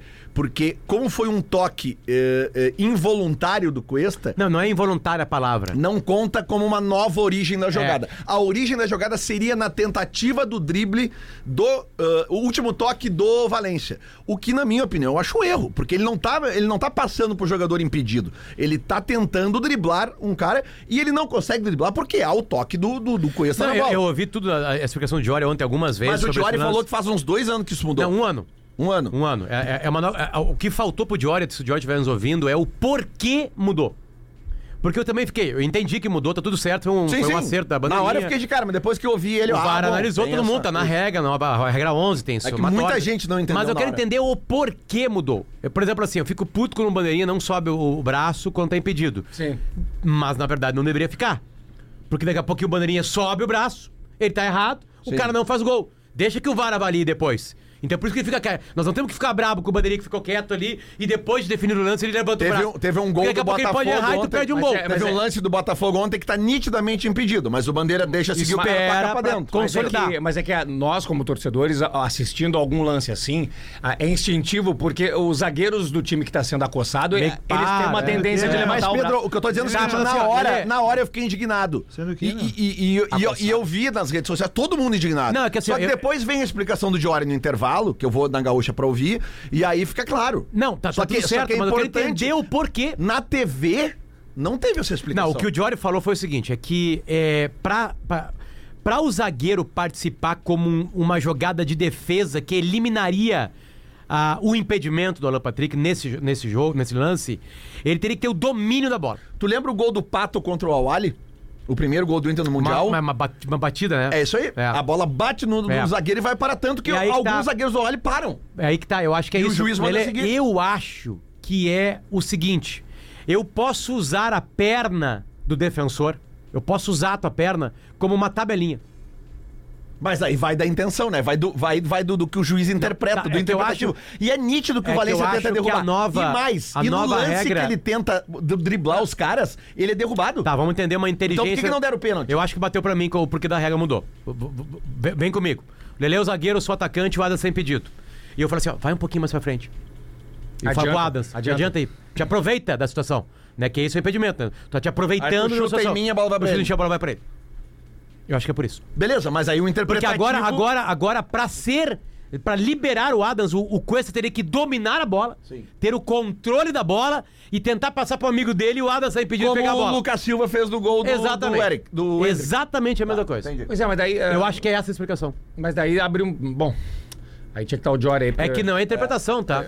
[0.86, 5.74] como foi um toque eh, eh, involuntário do Cuesta, Não, não é involuntária a palavra.
[5.74, 8.08] não conta como uma nova origem da jogada.
[8.26, 11.10] A origem da jogada seria na tentativa do drible
[11.46, 11.64] do
[11.98, 13.98] ah, o último toque do Valência.
[14.26, 16.78] O que, na minha opinião, eu acho um erro, porque ele não tá, ele não
[16.78, 18.32] tá passando pro jogador impedido.
[18.58, 22.76] Ele tá tentando driblar um cara e ele não consegue driblar porque há o toque
[22.76, 23.94] do, do, do Cuesta Não, na eu, bola.
[23.94, 26.22] eu ouvi tudo, a, a explicação de Diori ontem algumas vezes.
[26.22, 28.04] Mas o Diori falou que faz uns dois anos que isso mudou.
[28.10, 28.46] Não, um ano.
[28.78, 29.10] Um ano.
[29.12, 29.46] Um ano.
[29.48, 31.98] É, é- é uma no- é- o que faltou pro Diori, se o Diori estiver
[31.98, 33.94] nos ouvindo, é o porquê mudou.
[34.82, 37.38] Porque eu também fiquei, eu entendi que mudou, tá tudo certo, foi um, foi um
[37.38, 38.06] acerto da Na bandeirinha.
[38.06, 39.50] hora eu fiquei de cara, mas depois que eu ouvi ele...
[39.50, 42.36] O ah, VAR analisou, todo mundo, essa- tá na regra, na a regra 11 tem
[42.38, 42.70] que somatória.
[42.82, 43.98] muita gente não entendeu Mas eu na quero hora.
[43.98, 45.46] entender o porquê mudou.
[45.62, 48.52] Eu, por exemplo, assim, eu fico puto quando um bandeirinha não sobe o, o braço
[48.52, 49.24] quando tá impedido.
[49.32, 49.58] Sim.
[50.02, 51.40] Mas, na verdade, não deveria ficar.
[52.10, 55.16] Porque daqui a pouco o bandeirinha sobe o braço, ele tá errado, o Sim.
[55.16, 55.90] cara não faz gol.
[56.14, 57.56] Deixa que o VAR avalie depois.
[57.84, 58.62] Então por isso que ele fica quieto.
[58.74, 61.44] Nós não temos que ficar brabo com o bandeirinha que ficou quieto ali e depois
[61.44, 62.68] de definir o lance ele levanta Teve o braço.
[62.70, 64.28] um, teve um gol Porque do pouco ele Botafogo pode errar e tu ontem.
[64.30, 64.74] perde um gol.
[64.74, 68.06] é- Teve mas um lance do Botafogo ontem que tá nitidamente impedido, mas o Bandeira
[68.06, 69.58] deixa seguir o pé pra pra dentro.
[69.58, 70.08] Mas é, consolidar.
[70.08, 73.48] que, mas é que a- nós, como torcedores, assistindo algum lance assim,
[73.98, 77.86] é instintivo, porque os zagueiros do time que tá sendo acossado, Meio eles que têm
[77.88, 78.58] uma é, tendência de é.
[78.60, 79.26] levantar Mas, o Pedro, braço.
[79.26, 80.82] o que eu tô dizendo é o Tá, seguinte, mas assim, na ó, hora, na
[80.82, 81.84] hora eu fiquei indignado.
[81.88, 84.76] Sendo que E, e- e- e- e eu, e eu vi nas redes sociais todo
[84.76, 85.32] mundo indignado.
[85.34, 88.04] Não, é que assim, Só que depois vem a explicação do Diori no intervalo, que
[88.06, 90.46] eu vou na gaúcha pra ouvir, e aí fica claro.
[90.52, 92.44] Não, tá, Só tá que- tudo só certo, que é mas eu quero entender o
[92.44, 92.94] porquê.
[92.98, 93.94] Na TV,
[94.36, 95.30] não teve essa explicação.
[95.30, 98.32] Não, o que o Diori falou foi o seguinte: é que é, pra, pra,
[98.84, 103.50] pra o zagueiro participar como um- uma jogada de defesa que eliminaria
[104.08, 107.40] ah, o impedimento do Alan Patrick nesse, nesse jogo, nesse lance,
[107.84, 109.18] ele teria que ter o domínio da bola.
[109.38, 111.16] Tu lembra o gol do Pato contra o Awali?
[111.66, 112.86] O primeiro gol do Inter no Mundial?
[112.88, 113.16] uma, uma
[113.48, 114.18] uma batida, né?
[114.18, 114.52] É isso aí.
[114.54, 114.66] É.
[114.66, 115.86] A bola bate no, no É.
[115.86, 117.42] zagueiro e vai para tanto que E aí que alguns tá.
[117.42, 118.38] zagueiros do Awali param.
[118.58, 119.56] É aí que tá, eu acho que é E o isso.
[119.56, 120.28] juiz manda seguir.
[120.28, 122.84] Eu acho que é o seguinte:
[123.26, 126.16] eu posso usar a perna do defensor,
[126.52, 128.78] eu posso usar a tua perna como uma tabelinha.
[130.00, 131.22] Mas aí vai da intenção, né?
[131.22, 133.40] Vai do, vai, vai do, do que o juiz interpreta, tá, do é que eu
[133.42, 133.96] interpretativo.
[134.20, 135.78] E é nítido que é o que Valência eu tenta que derrubar.
[135.78, 139.02] a nova- e mais, a e no nova lance regra- que ele tenta d- driblar
[139.02, 140.42] os caras, ele é derrubado.
[140.42, 141.50] Tá, vamos entender uma então inteligência.
[141.50, 142.28] por que, que não deram pênalti?
[142.30, 144.04] Eu acho que bateu pra mim com- porque da regra mudou.
[144.26, 144.64] V- v-
[144.98, 145.64] v- Vem comigo.
[145.98, 147.88] Lele é o zagueiro, eu sou atacante, o Adams sem pedido.
[148.36, 149.70] E eu falei assim, ó, vai um pouquinho mais pra frente.
[150.62, 151.54] E Adianta, pro Adams, adianta.
[151.56, 151.78] adianta.
[151.78, 151.88] aí.
[152.14, 153.26] Te aproveita da situação.
[153.56, 153.68] Né?
[153.68, 154.42] Que esse é o impedimento.
[154.44, 154.50] Né?
[154.64, 156.60] Tu tá te Aí aproveitando tu da chuta em mim, a bola vai pra ele.
[156.62, 157.20] em ti, a bola vai pra ele.
[158.28, 158.82] Eu acho que é por isso.
[158.96, 160.12] Beleza, mas aí o Porque interpretativo...
[160.14, 161.98] agora, agora, agora, pra ser.
[162.42, 165.64] Pra liberar o Adams, o, o Cuesta teria que dominar a bola, Sim.
[165.78, 169.24] ter o controle da bola e tentar passar pro amigo dele e o Adams sair
[169.24, 169.92] pedindo Como pegar a bola.
[169.92, 171.60] o Lucas Silva fez do gol do, Exatamente.
[171.60, 171.84] do Eric.
[171.92, 172.30] Do Hendrick.
[172.32, 173.48] Exatamente a mesma coisa.
[173.52, 173.66] entendi.
[173.66, 174.18] Pois é, mas daí.
[174.18, 175.32] é, Eu acho que é essa a explicação.
[175.56, 176.32] Mas daí abre um.
[176.32, 176.74] Bom.
[177.54, 178.34] Aí tinha que estar o Jory aí.
[178.36, 179.66] É que não é interpretação, tá?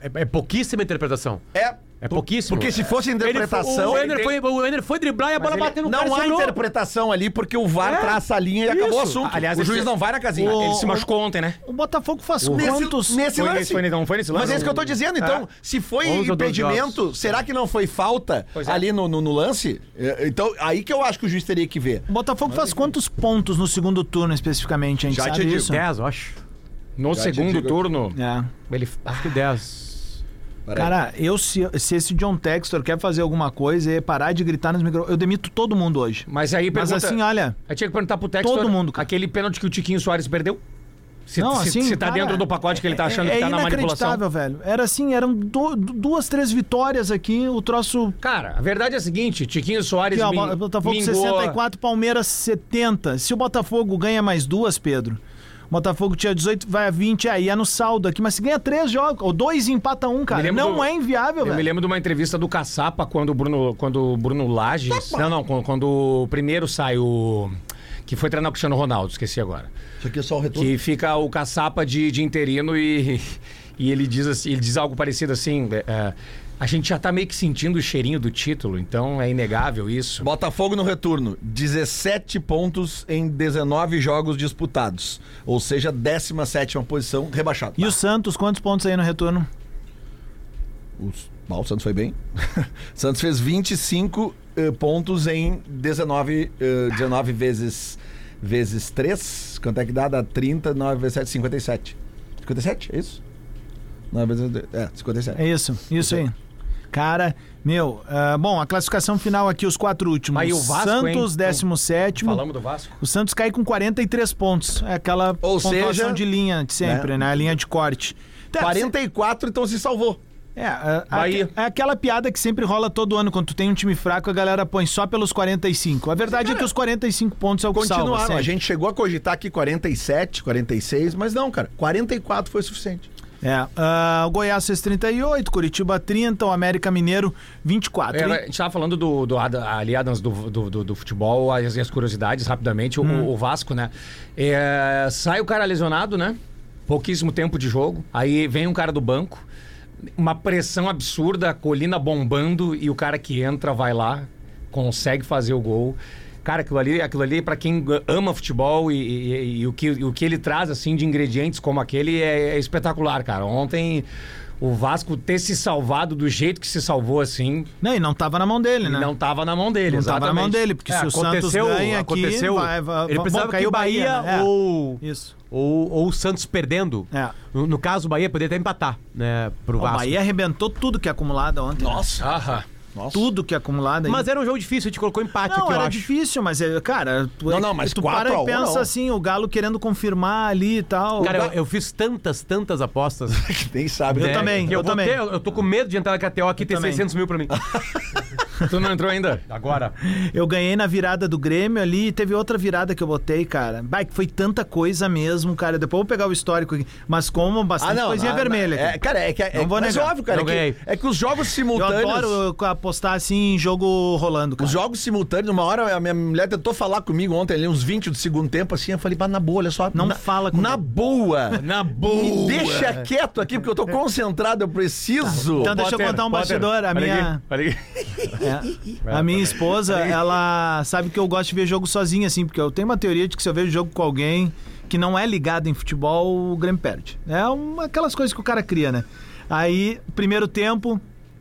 [0.00, 1.40] É, é pouquíssima interpretação.
[1.54, 1.76] É.
[2.00, 2.56] É pouquíssimo.
[2.56, 3.92] Porque se fosse Ele foi- interpretação...
[3.92, 6.26] o, Ender foi, o Ender foi driblar e a bola ele- bateu no Não há
[6.28, 7.96] interpretação ali, porque o VAR É.
[7.96, 9.34] traça a linha e acabou o assunto.
[9.34, 10.48] Aliás, o juiz não vai na casinha.
[10.48, 11.54] O- Ele se machucou ontem, né?
[11.66, 13.16] O Botafogo faz Nesse, quantos...
[13.16, 13.58] nesse Foi lance.
[13.58, 14.42] nesse- foi- não foi nesse lance?
[14.44, 15.18] Mas é isso que eu tô dizendo.
[15.18, 18.70] Então, se foi 11 ou 12 impedimento, será que não foi falta é.
[18.70, 19.80] ali no, no- no lance?
[19.96, 22.02] É, Então, aí que eu acho que o juiz teria que ver.
[22.08, 25.06] O Botafogo faz quantos pontos no segundo turno, especificamente?
[25.06, 25.56] A gente Já te sabe digo.
[25.56, 25.72] isso?
[25.72, 26.34] 10, eu acho.
[26.96, 27.66] No Já te segundo digo.
[27.68, 28.44] turno, É.
[28.74, 28.88] ele.
[29.04, 29.87] Acho que 10.
[30.74, 34.72] Cara, eu se, se esse John Textor quer fazer alguma coisa e parar de gritar
[34.72, 36.24] nos microfones, eu demito todo mundo hoje.
[36.28, 37.06] Mas aí Mas pergunta.
[37.06, 38.56] assim, olha, Aí tinha que perguntar pro Textor.
[38.56, 39.02] Todo mundo, cara.
[39.02, 40.60] Aquele pênalti que o Tiquinho Soares perdeu?
[41.26, 43.34] Se, não, se, assim, se tá cara, dentro do pacote que ele tá achando é,
[43.34, 44.08] que tá é na manipulação.
[44.08, 44.60] inacreditável, velho.
[44.64, 48.14] Era assim, eram du- duas, três vitórias aqui, o troço...
[48.18, 52.26] Cara, a verdade é a seguinte: Tiquinho Soares Aqui, ó, min- Botafogo mingou- 64, Palmeiras
[52.26, 53.18] 70.
[53.18, 55.18] Se o Botafogo ganha mais duas, Pedro,
[55.68, 58.22] o Botafogo tinha 18, vai a 20, aí é no saldo aqui.
[58.22, 60.92] Mas se ganha três jogos, ou dois e empata um, cara, Me não do- é
[60.92, 61.64] inviável, Eu me velho.
[61.64, 65.10] lembro de uma entrevista do Caçapa quando o Bruno, quando o Bruno Lages.
[65.12, 65.86] Não, não, quando, quando
[66.22, 67.50] o primeiro sai o.
[68.06, 69.70] Que foi treinar o Cristiano Ronaldo, esqueci agora.
[69.98, 70.66] Isso aqui é só o retorno.
[70.66, 73.20] Que fica o Caçapa de, de interino e,
[73.78, 75.68] e ele, diz assim, ele diz algo parecido assim.
[75.70, 76.14] é, é,
[76.60, 80.24] a gente já tá meio que sentindo o cheirinho do título, então é inegável isso.
[80.24, 85.20] Botafogo no retorno, 17 pontos em 19 jogos disputados.
[85.46, 87.74] Ou seja, 17 posição, rebaixado.
[87.78, 89.46] E o Santos, quantos pontos aí no retorno?
[90.98, 91.30] Os...
[91.48, 92.12] Ah, o Santos foi bem.
[92.92, 97.98] Santos fez 25 eh, pontos em 19, eh, 19 vezes,
[98.42, 99.58] vezes 3.
[99.62, 100.08] Quanto é que dá?
[100.08, 101.96] Dá 30, 9 vezes 7, 57.
[102.40, 103.22] 57, é isso?
[104.12, 104.64] 9 vezes...
[104.72, 105.40] É, 57.
[105.40, 106.28] É isso, isso aí.
[106.98, 110.40] Cara, meu, ah, bom, a classificação final aqui, os quatro últimos.
[110.40, 111.36] Aí o Vasco, Santos, hein?
[111.38, 112.92] 17 Falamos do Vasco?
[113.00, 114.82] O Santos cai com 43 pontos.
[114.86, 117.18] É aquela Ou seja, de linha de sempre, né?
[117.18, 117.32] né?
[117.32, 118.16] A linha de corte.
[118.50, 120.20] Então, 44, então se salvou.
[120.56, 123.30] É, a- a- é aquela piada que sempre rola todo ano.
[123.30, 126.10] Quando tu tem um time fraco, a galera põe só pelos 45.
[126.10, 128.34] A verdade é que os 45 pontos é o que salva.
[128.34, 131.70] A gente chegou a cogitar aqui 47, 46, mas não, cara.
[131.76, 133.08] 44 foi suficiente.
[133.42, 133.56] É,
[134.26, 137.32] o Goiás fez 38, Curitiba 30, o América Mineiro
[137.64, 138.20] 24.
[138.20, 141.76] É, a gente tava falando do, do ali, Adams, do, do, do- do futebol, as,
[141.78, 142.98] as curiosidades, rapidamente.
[142.98, 143.28] O, Hum.
[143.28, 143.90] o Vasco, né?
[144.36, 146.36] É, sai o cara lesionado, né?
[146.86, 148.04] Pouquíssimo tempo de jogo.
[148.12, 149.38] Aí vem um cara do banco.
[150.16, 154.22] Uma pressão absurda, a colina bombando e o cara que entra vai lá,
[154.70, 155.96] consegue fazer o gol.
[156.48, 160.10] Cara, aquilo ali, aquilo ali para quem ama futebol e, e- e o, que, o
[160.14, 163.44] que ele traz assim de ingredientes como aquele é, é espetacular, cara.
[163.44, 164.02] Ontem
[164.58, 168.38] o Vasco ter se salvado do jeito que se salvou assim, Não, e não tava
[168.38, 168.98] na mão dele, né?
[168.98, 170.52] não tava na mão dele, Não tava na mão exatamente.
[170.58, 173.60] dele, porque É, se o Santos aconteceu- ganha aqui, aconteceu- vai, vai, Ele precisava cair
[173.60, 174.38] que o o Bahia, né?
[174.38, 175.36] É, ou, Isso.
[175.50, 177.06] ou, ou o Santos perdendo.
[177.12, 177.28] É.
[177.52, 179.52] No, no caso, o Bahia poderia até empatar, né?
[179.66, 179.98] Pro O Vasco.
[179.98, 181.84] Bahia arrebentou tudo que é acumulado ontem.
[181.84, 181.90] né?
[181.92, 182.24] Nossa.
[182.24, 182.64] Aham.
[182.98, 183.12] Nossa.
[183.12, 184.12] Tudo que é acumulado aí.
[184.12, 185.90] Mas era um jogo difícil, a gente colocou empate Não, aqui, eu era acho.
[185.90, 188.74] difícil, mas, é, cara, tu, Não, não, mas tu 4 para a e 1 pensa
[188.74, 188.80] não.
[188.80, 191.22] assim, o Galo querendo confirmar ali e tal.
[191.22, 193.30] Cara, eu, eu fiz tantas, tantas apostas.
[193.72, 194.20] Nem sabe.
[194.20, 194.32] Eu né?
[194.32, 195.06] também, que eu vou também.
[195.06, 196.90] ter- eu, eu tô com medo de entrar na KTO aqui e ter também.
[196.92, 197.46] 600 mil pra mim.
[198.70, 199.40] Tu não entrou ainda?
[199.48, 199.92] Agora.
[200.32, 203.82] Eu ganhei na virada do Grêmio ali e teve outra virada que eu botei, cara.
[203.88, 205.78] Vai, que foi tanta coisa mesmo, cara.
[205.78, 206.86] Depois eu vou pegar o histórico aqui.
[207.06, 208.74] Mas como bastante coisinha não, vermelha.
[208.74, 208.98] É, aqui.
[208.98, 210.10] cara, é que é, Não vou mas negar.
[210.10, 210.42] óbvio, cara.
[210.42, 212.10] Não é, que, é que os jogos eu simultâneos.
[212.10, 214.66] adoro apostar assim em jogo rolando, cara.
[214.66, 218.10] Os jogos simultâneos, uma hora a minha mulher tentou falar comigo ontem, ali, uns 20
[218.10, 219.90] do segundo tempo, assim, eu falei, mas na boa, olha só.
[219.94, 220.68] Não na, fala comigo.
[220.68, 221.50] Na boa.
[221.62, 222.46] Na Me boa.
[222.46, 225.60] deixa quieto aqui, porque eu tô concentrado, eu preciso.
[225.60, 226.84] Então deixa eu contar um bastidor.
[226.84, 227.78] A minha, Olha aqui.
[228.48, 232.60] é, a minha esposa, ela sabe que eu gosto de ver jogo sozinha, assim, porque
[232.60, 234.52] eu tenho uma teoria de que se eu vejo jogo com alguém
[234.88, 237.18] que não é ligado em futebol, o Grêmio perde.
[237.28, 239.04] É uma, aquelas coisas que o cara cria, né?
[239.48, 241.00] Aí, primeiro tempo,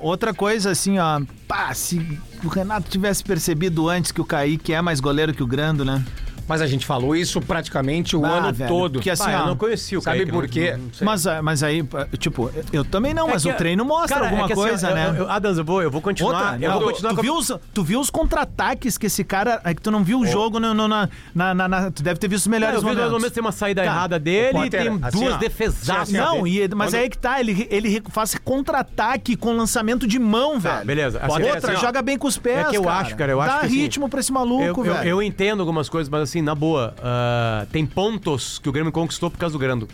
[0.00, 4.82] outra coisa assim, ó, pá, se o Renato tivesse percebido antes que o Kaique é
[4.82, 6.04] mais goleiro que o Grando, né?
[6.48, 8.92] Mas a gente falou isso praticamente o Ah, ano velho, todo.
[8.94, 10.72] porque assim, Ah, eu não conheci o sabe Kaique, por não- quê?
[10.72, 10.90] não- não.
[11.02, 11.82] Mas, ah, mas aí,
[12.18, 14.62] tipo, eu também não, É mas que, o treino mostra cara, alguma é que assim,
[14.62, 15.08] coisa, eu- né?
[15.08, 16.52] eu- eu- Adams, eu vou, eu vou continuar.
[16.52, 19.24] Outra, eu não, vou continuar tu, com viu os, tu viu os contra-ataques que esse
[19.24, 19.60] cara.
[19.64, 22.18] É que tu não viu o jogo no, no- na, na, na- na- Tu deve
[22.20, 23.12] ter visto os Cara, melhores eu vi momentos.
[23.12, 23.86] momentos tem uma saída Tá.
[23.86, 26.10] errada dele e Potter, tem assim, duas ó, defesaças.
[26.12, 28.34] Não, e- mas Quando- aí que tá, ele, ele faz
[28.70, 30.86] contra-ataque com lançamento de mão, Tá, velho.
[30.86, 31.18] beleza.
[31.20, 32.66] Assim, Outra, assim, joga bem com os pés.
[32.66, 34.84] É que eu acho, cara, eu acho Dá que, assim, ritmo pra esse maluco, eu,
[34.86, 35.08] eu, velho.
[35.08, 39.30] eu entendo algumas coisas, mas assim, na boa, ah, tem pontos que o Grêmio conquistou
[39.30, 39.88] por causa do Grando.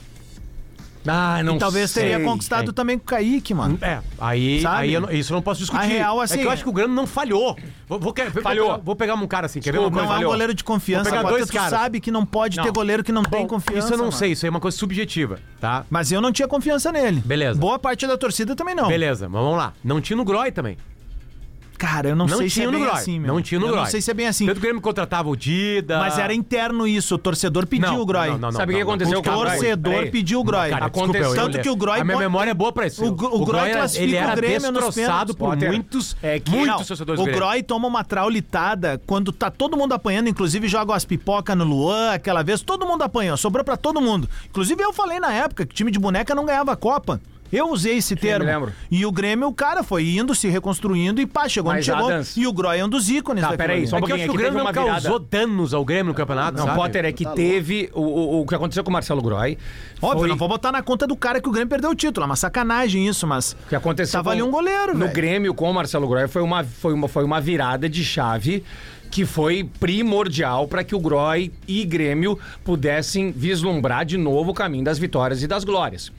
[1.05, 2.11] Ah, não E talvez sei.
[2.11, 2.73] teria conquistado é.
[2.73, 3.77] também com o Kaique, mano.
[3.83, 4.77] É, aí, Sabe?
[4.83, 5.83] aí eu isso eu não posso discutir.
[5.83, 7.57] A real, é assim, que eu acho que o Grêmio não falhou.
[7.89, 8.67] Vou, vou, vou Falhou.
[8.69, 10.07] pegar- Vou pegar um cara assim, quer ver uma Não coisa?
[10.07, 10.31] é um Falhou.
[10.31, 12.73] goleiro de confiança, Vou pegar dois tu sabe que não pode ter Não.
[12.73, 13.79] goleiro que não tem Bom, confiança.
[13.87, 14.17] Isso eu não mano.
[14.17, 15.85] sei, isso aí é uma coisa subjetiva, tá?
[15.91, 17.21] Mas eu não tinha confiança nele.
[17.27, 17.59] Beleza.
[17.59, 18.87] Boa parte da torcida também não.
[18.87, 19.73] Beleza, mas vamos lá.
[19.83, 20.79] Não tinha no Groy também.
[21.83, 22.93] Cara, eu não, Não sei se é bem Groy.
[22.95, 23.35] assim, meu.
[23.35, 23.83] Não tinha no Eu Groy.
[23.83, 24.47] não sei se é bem assim.
[24.47, 25.99] Tanto que o Grêmio contratava o Dida.
[25.99, 28.29] Mas era interno isso, o torcedor pediu Não, o Groy.
[28.29, 29.51] não, não, não, Sabe o que aconteceu O com o Groy?
[29.51, 30.11] torcedor Peraí.
[30.13, 30.71] pediu o Groy.
[30.71, 32.87] Cara, Aconteceu- desculpa, eu- Tanto que o Groy A minha pode- memória é boa pra
[32.87, 33.05] isso.
[33.05, 35.35] O Gro- o Groy era- classifica ele o era Grêmio nos destroçado pênaltis.
[35.35, 37.41] por Potter, muitos, é que- muitos Não, torcedores o Grêmio.
[37.41, 42.13] Groy toma uma traulitada quando tá todo mundo apanhando, inclusive joga as pipocas no Luan,
[42.13, 44.29] aquela vez, todo mundo apanhou, sobrou pra todo mundo.
[44.49, 47.21] Inclusive eu falei na época que time de boneca não ganhava a Copa.
[47.53, 48.47] Eu usei esse termo.
[48.47, 48.73] me lembro.
[48.91, 52.09] E o Grêmio, o cara foi indo, se reconstruindo e pá, chegou onde Mas, chegou.
[52.09, 54.17] Adams- E o Groy é um dos ícones Tá, peraí, só um É que eu
[54.17, 56.79] acho que o Grêmio não causou danos ao Grêmio no campeonato, Não, sabe?
[56.79, 59.59] Potter, é que teve o, o, o que aconteceu com o Marcelo Groy.
[60.01, 62.25] Óbvio, foi- não vou botar na conta do cara que o Grêmio perdeu o título.
[62.25, 63.53] É uma sacanagem isso, mas.
[63.67, 65.13] O que aconteceu Tava com- ali um goleiro, No velho.
[65.13, 68.65] Grêmio com o Marcelo Groy foi uma, foi uma, foi uma virada de chave
[69.11, 74.85] que foi primordial para que o Groy e Grêmio pudessem vislumbrar de novo o caminho
[74.85, 76.11] das vitórias e das glórias.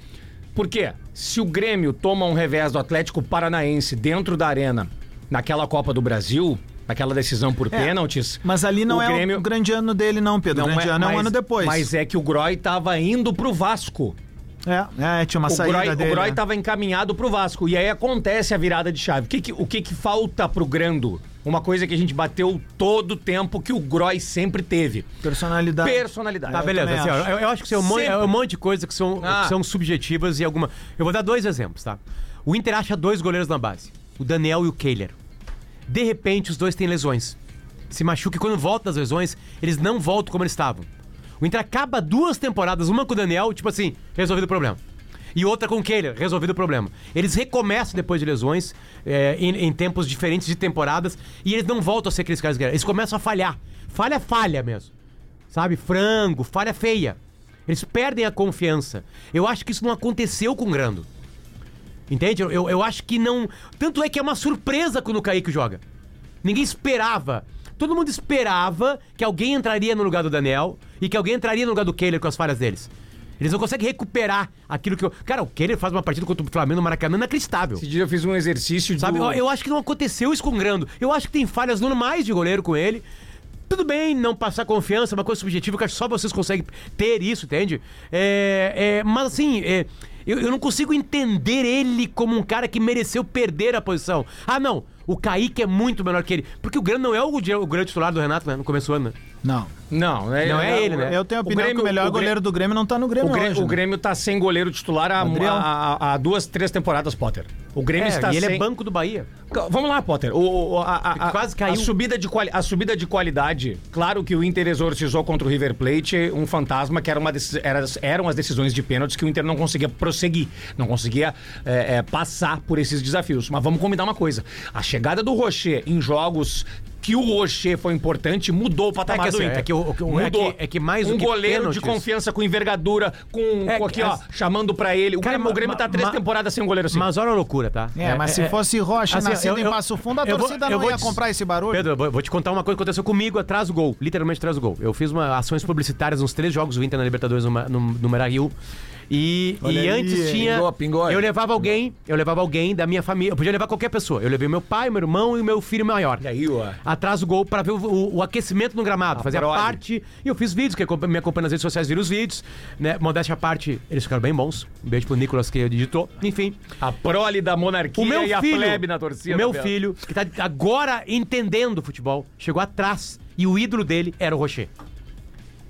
[0.54, 0.94] Por quê?
[1.14, 4.88] Se o Grêmio toma um revés do Atlético Paranaense dentro da arena,
[5.30, 8.40] naquela Copa do Brasil, naquela decisão por pênaltis.
[8.44, 10.64] Mas ali não o é Grêmio- o grande ano dele, não, Pedro.
[10.64, 11.66] o grande ano é um mas- ano depois.
[11.66, 14.16] Mas é que o Groy tava indo pro Vasco.
[14.66, 16.10] É, é, tinha uma O saída Groy, dele.
[16.12, 16.36] o Groy né?
[16.36, 17.68] tava encaminhado pro Vasco.
[17.68, 19.26] E aí acontece a virada de chave.
[19.26, 21.20] O que que, o que, que falta pro Grando?
[21.46, 25.04] Uma coisa que a gente bateu todo o tempo que o Groy sempre teve.
[25.22, 25.90] Personalidade.
[25.92, 26.54] Personalidade.
[26.54, 26.88] Tá, beleza.
[26.88, 27.30] também assim, acho.
[27.30, 29.42] eu, eu acho que é um, monte, é um monte de coisas que são, Ah.
[29.44, 30.70] que são subjetivas e alguma.
[30.98, 32.00] Eu vou dar dois exemplos, tá?
[32.46, 35.12] O Inter acha dois goleiros na base: o Daniel e o Kehler.
[35.88, 37.38] De repente, os dois têm lesões.
[37.90, 40.84] Se machuca e quando voltam das lesões, eles não voltam como eles estavam.
[41.42, 44.78] O Inter acaba duas temporadas, uma com o Daniel, tipo assim, resolvido o problema.
[45.36, 46.90] E outra com Kehler, resolvido o problema.
[47.16, 48.74] Eles recomeçam depois de lesões,
[49.06, 52.58] é, em, em tempos diferentes de temporadas, e eles não voltam a ser aqueles caras
[52.58, 52.72] que eram.
[52.72, 53.58] Eles começam a falhar.
[53.88, 54.92] Falha, falha mesmo.
[55.50, 55.76] Sabe?
[55.76, 57.18] Frango, falha feia.
[57.68, 59.04] Eles perdem a confiança.
[59.34, 61.06] Eu acho que isso não aconteceu com o Grando.
[62.10, 62.42] Entende?
[62.42, 63.48] Eu, eu, eu acho que não.
[63.80, 65.80] Tanto é que é uma surpresa quando o Kaique joga.
[66.44, 67.46] Ninguém esperava.
[67.78, 71.72] Todo mundo esperava que alguém entraria no lugar do Daniel e que alguém entraria no
[71.72, 72.90] lugar do Kehler com as falhas deles.
[73.40, 75.12] Eles não conseguem recuperar aquilo que eu.
[75.26, 77.78] Cara, o Kehler faz uma partida contra o Flamengo no Maracanã inacreditável.
[77.78, 79.26] Esse dia eu fiz um exercício Sabe, do...
[79.26, 80.88] eu, eu acho que não aconteceu isso com o Grando.
[81.00, 83.04] Eu acho que tem falhas normais de goleiro com ele.
[83.68, 86.66] Tudo bem não passar confiança, é uma coisa subjetiva que acho que só vocês conseguem
[86.96, 87.82] ter isso, entende?
[88.12, 89.86] É, é, mas assim, é,
[90.28, 94.26] eu, eu não consigo entender ele como um cara que mereceu perder a posição.
[94.46, 96.46] Ah, não, o Kaique é muito melhor que ele.
[96.62, 98.56] Porque o Grando não é o, o grande titular do Renato, né?
[98.56, 99.14] No começo do ano, né?
[99.44, 99.68] Não.
[99.92, 101.16] Não, é, Não é ele, né?
[101.16, 102.86] Eu tenho a O opinião Grêmio- que o melhor o Grêmio- goleiro do Grêmio não
[102.86, 103.60] tá no O Grêmio Grêmio, hoje.
[103.60, 103.68] o né?
[103.70, 107.46] Grêmio tá sem goleiro titular há- há- há duas, três temporadas, Potter.
[107.76, 108.56] O Grêmio É, está e ele sem...
[108.56, 109.26] é banco do Bahia.
[109.70, 110.36] Vamos lá, Potter.
[110.36, 111.74] O, a, a- Quase caiu.
[111.74, 113.78] A subida, de quali- a subida de qualidade.
[113.92, 117.32] Claro que o Inter exorcizou contra o River Plate um fantasma que era uma
[117.64, 120.48] era- eram as decisões de pênaltis que o Inter não conseguia prosseguir,
[120.78, 121.34] não conseguia
[121.66, 123.50] é, é, passar por esses desafios.
[123.50, 124.44] Mas vamos combinar uma coisa:
[124.74, 126.66] a chegada do Rocher em jogos
[127.04, 129.60] que o Rocher foi importante mudou o patamar É que do assim, Inter.
[129.60, 130.54] é que o- o- é mudou.
[130.54, 133.78] que- é que mais um do que goleiro de pênaltis- confiança com envergadura, com, É
[133.78, 135.18] com que aqui ó, as- chamando pra ele.
[135.18, 136.98] O Cara, Grêmio, o Grêmio ma- tá três ma- temporadas sem um goleiro assim.
[136.98, 137.90] Mas olha a loucura, tá?
[137.96, 140.66] É, mas se fosse Rocha assim, nascido eu- em Passo Fundo, a eu vou- torcida
[140.68, 141.74] eu não vou ia te- comprar esse barulho.
[141.74, 143.96] Pedro, eu vou, vou te contar uma coisa que aconteceu comigo atrás do gol.
[144.00, 144.78] Literalmente atrás do gol.
[144.80, 148.10] Eu fiz uma, ações publicitárias nos três jogos do Inter na Libertadores no, no, no
[148.10, 148.50] Beira-Rio.
[149.16, 150.60] E, Olha e aí, antes tinha.
[151.12, 153.32] Eu levava alguém, eu levava alguém da minha família.
[153.34, 154.24] Eu podia levar qualquer pessoa.
[154.24, 156.18] Eu levei meu pai, meu irmão e o meu filho maior.
[156.20, 156.72] E aí, ó.
[156.84, 159.22] Atrás do gol pra ver o, o- o aquecimento no gramado.
[159.22, 159.56] Fazia prole.
[159.56, 160.04] parte.
[160.26, 162.44] E eu fiz vídeos, que me acompanha nas redes sociais, viram os vídeos.
[162.80, 162.98] Né?
[163.00, 164.64] Modéstia à parte, eles ficaram bem bons.
[164.84, 166.10] Um beijo pro Nicolas que editou.
[166.24, 166.56] Enfim.
[166.82, 169.36] A prole da monarquia O meu e a filho, plebe na torcida.
[169.36, 174.36] o meu filho, que tá agora entendendo futebol, chegou atrás e o ídolo dele era
[174.36, 174.70] o Rocher.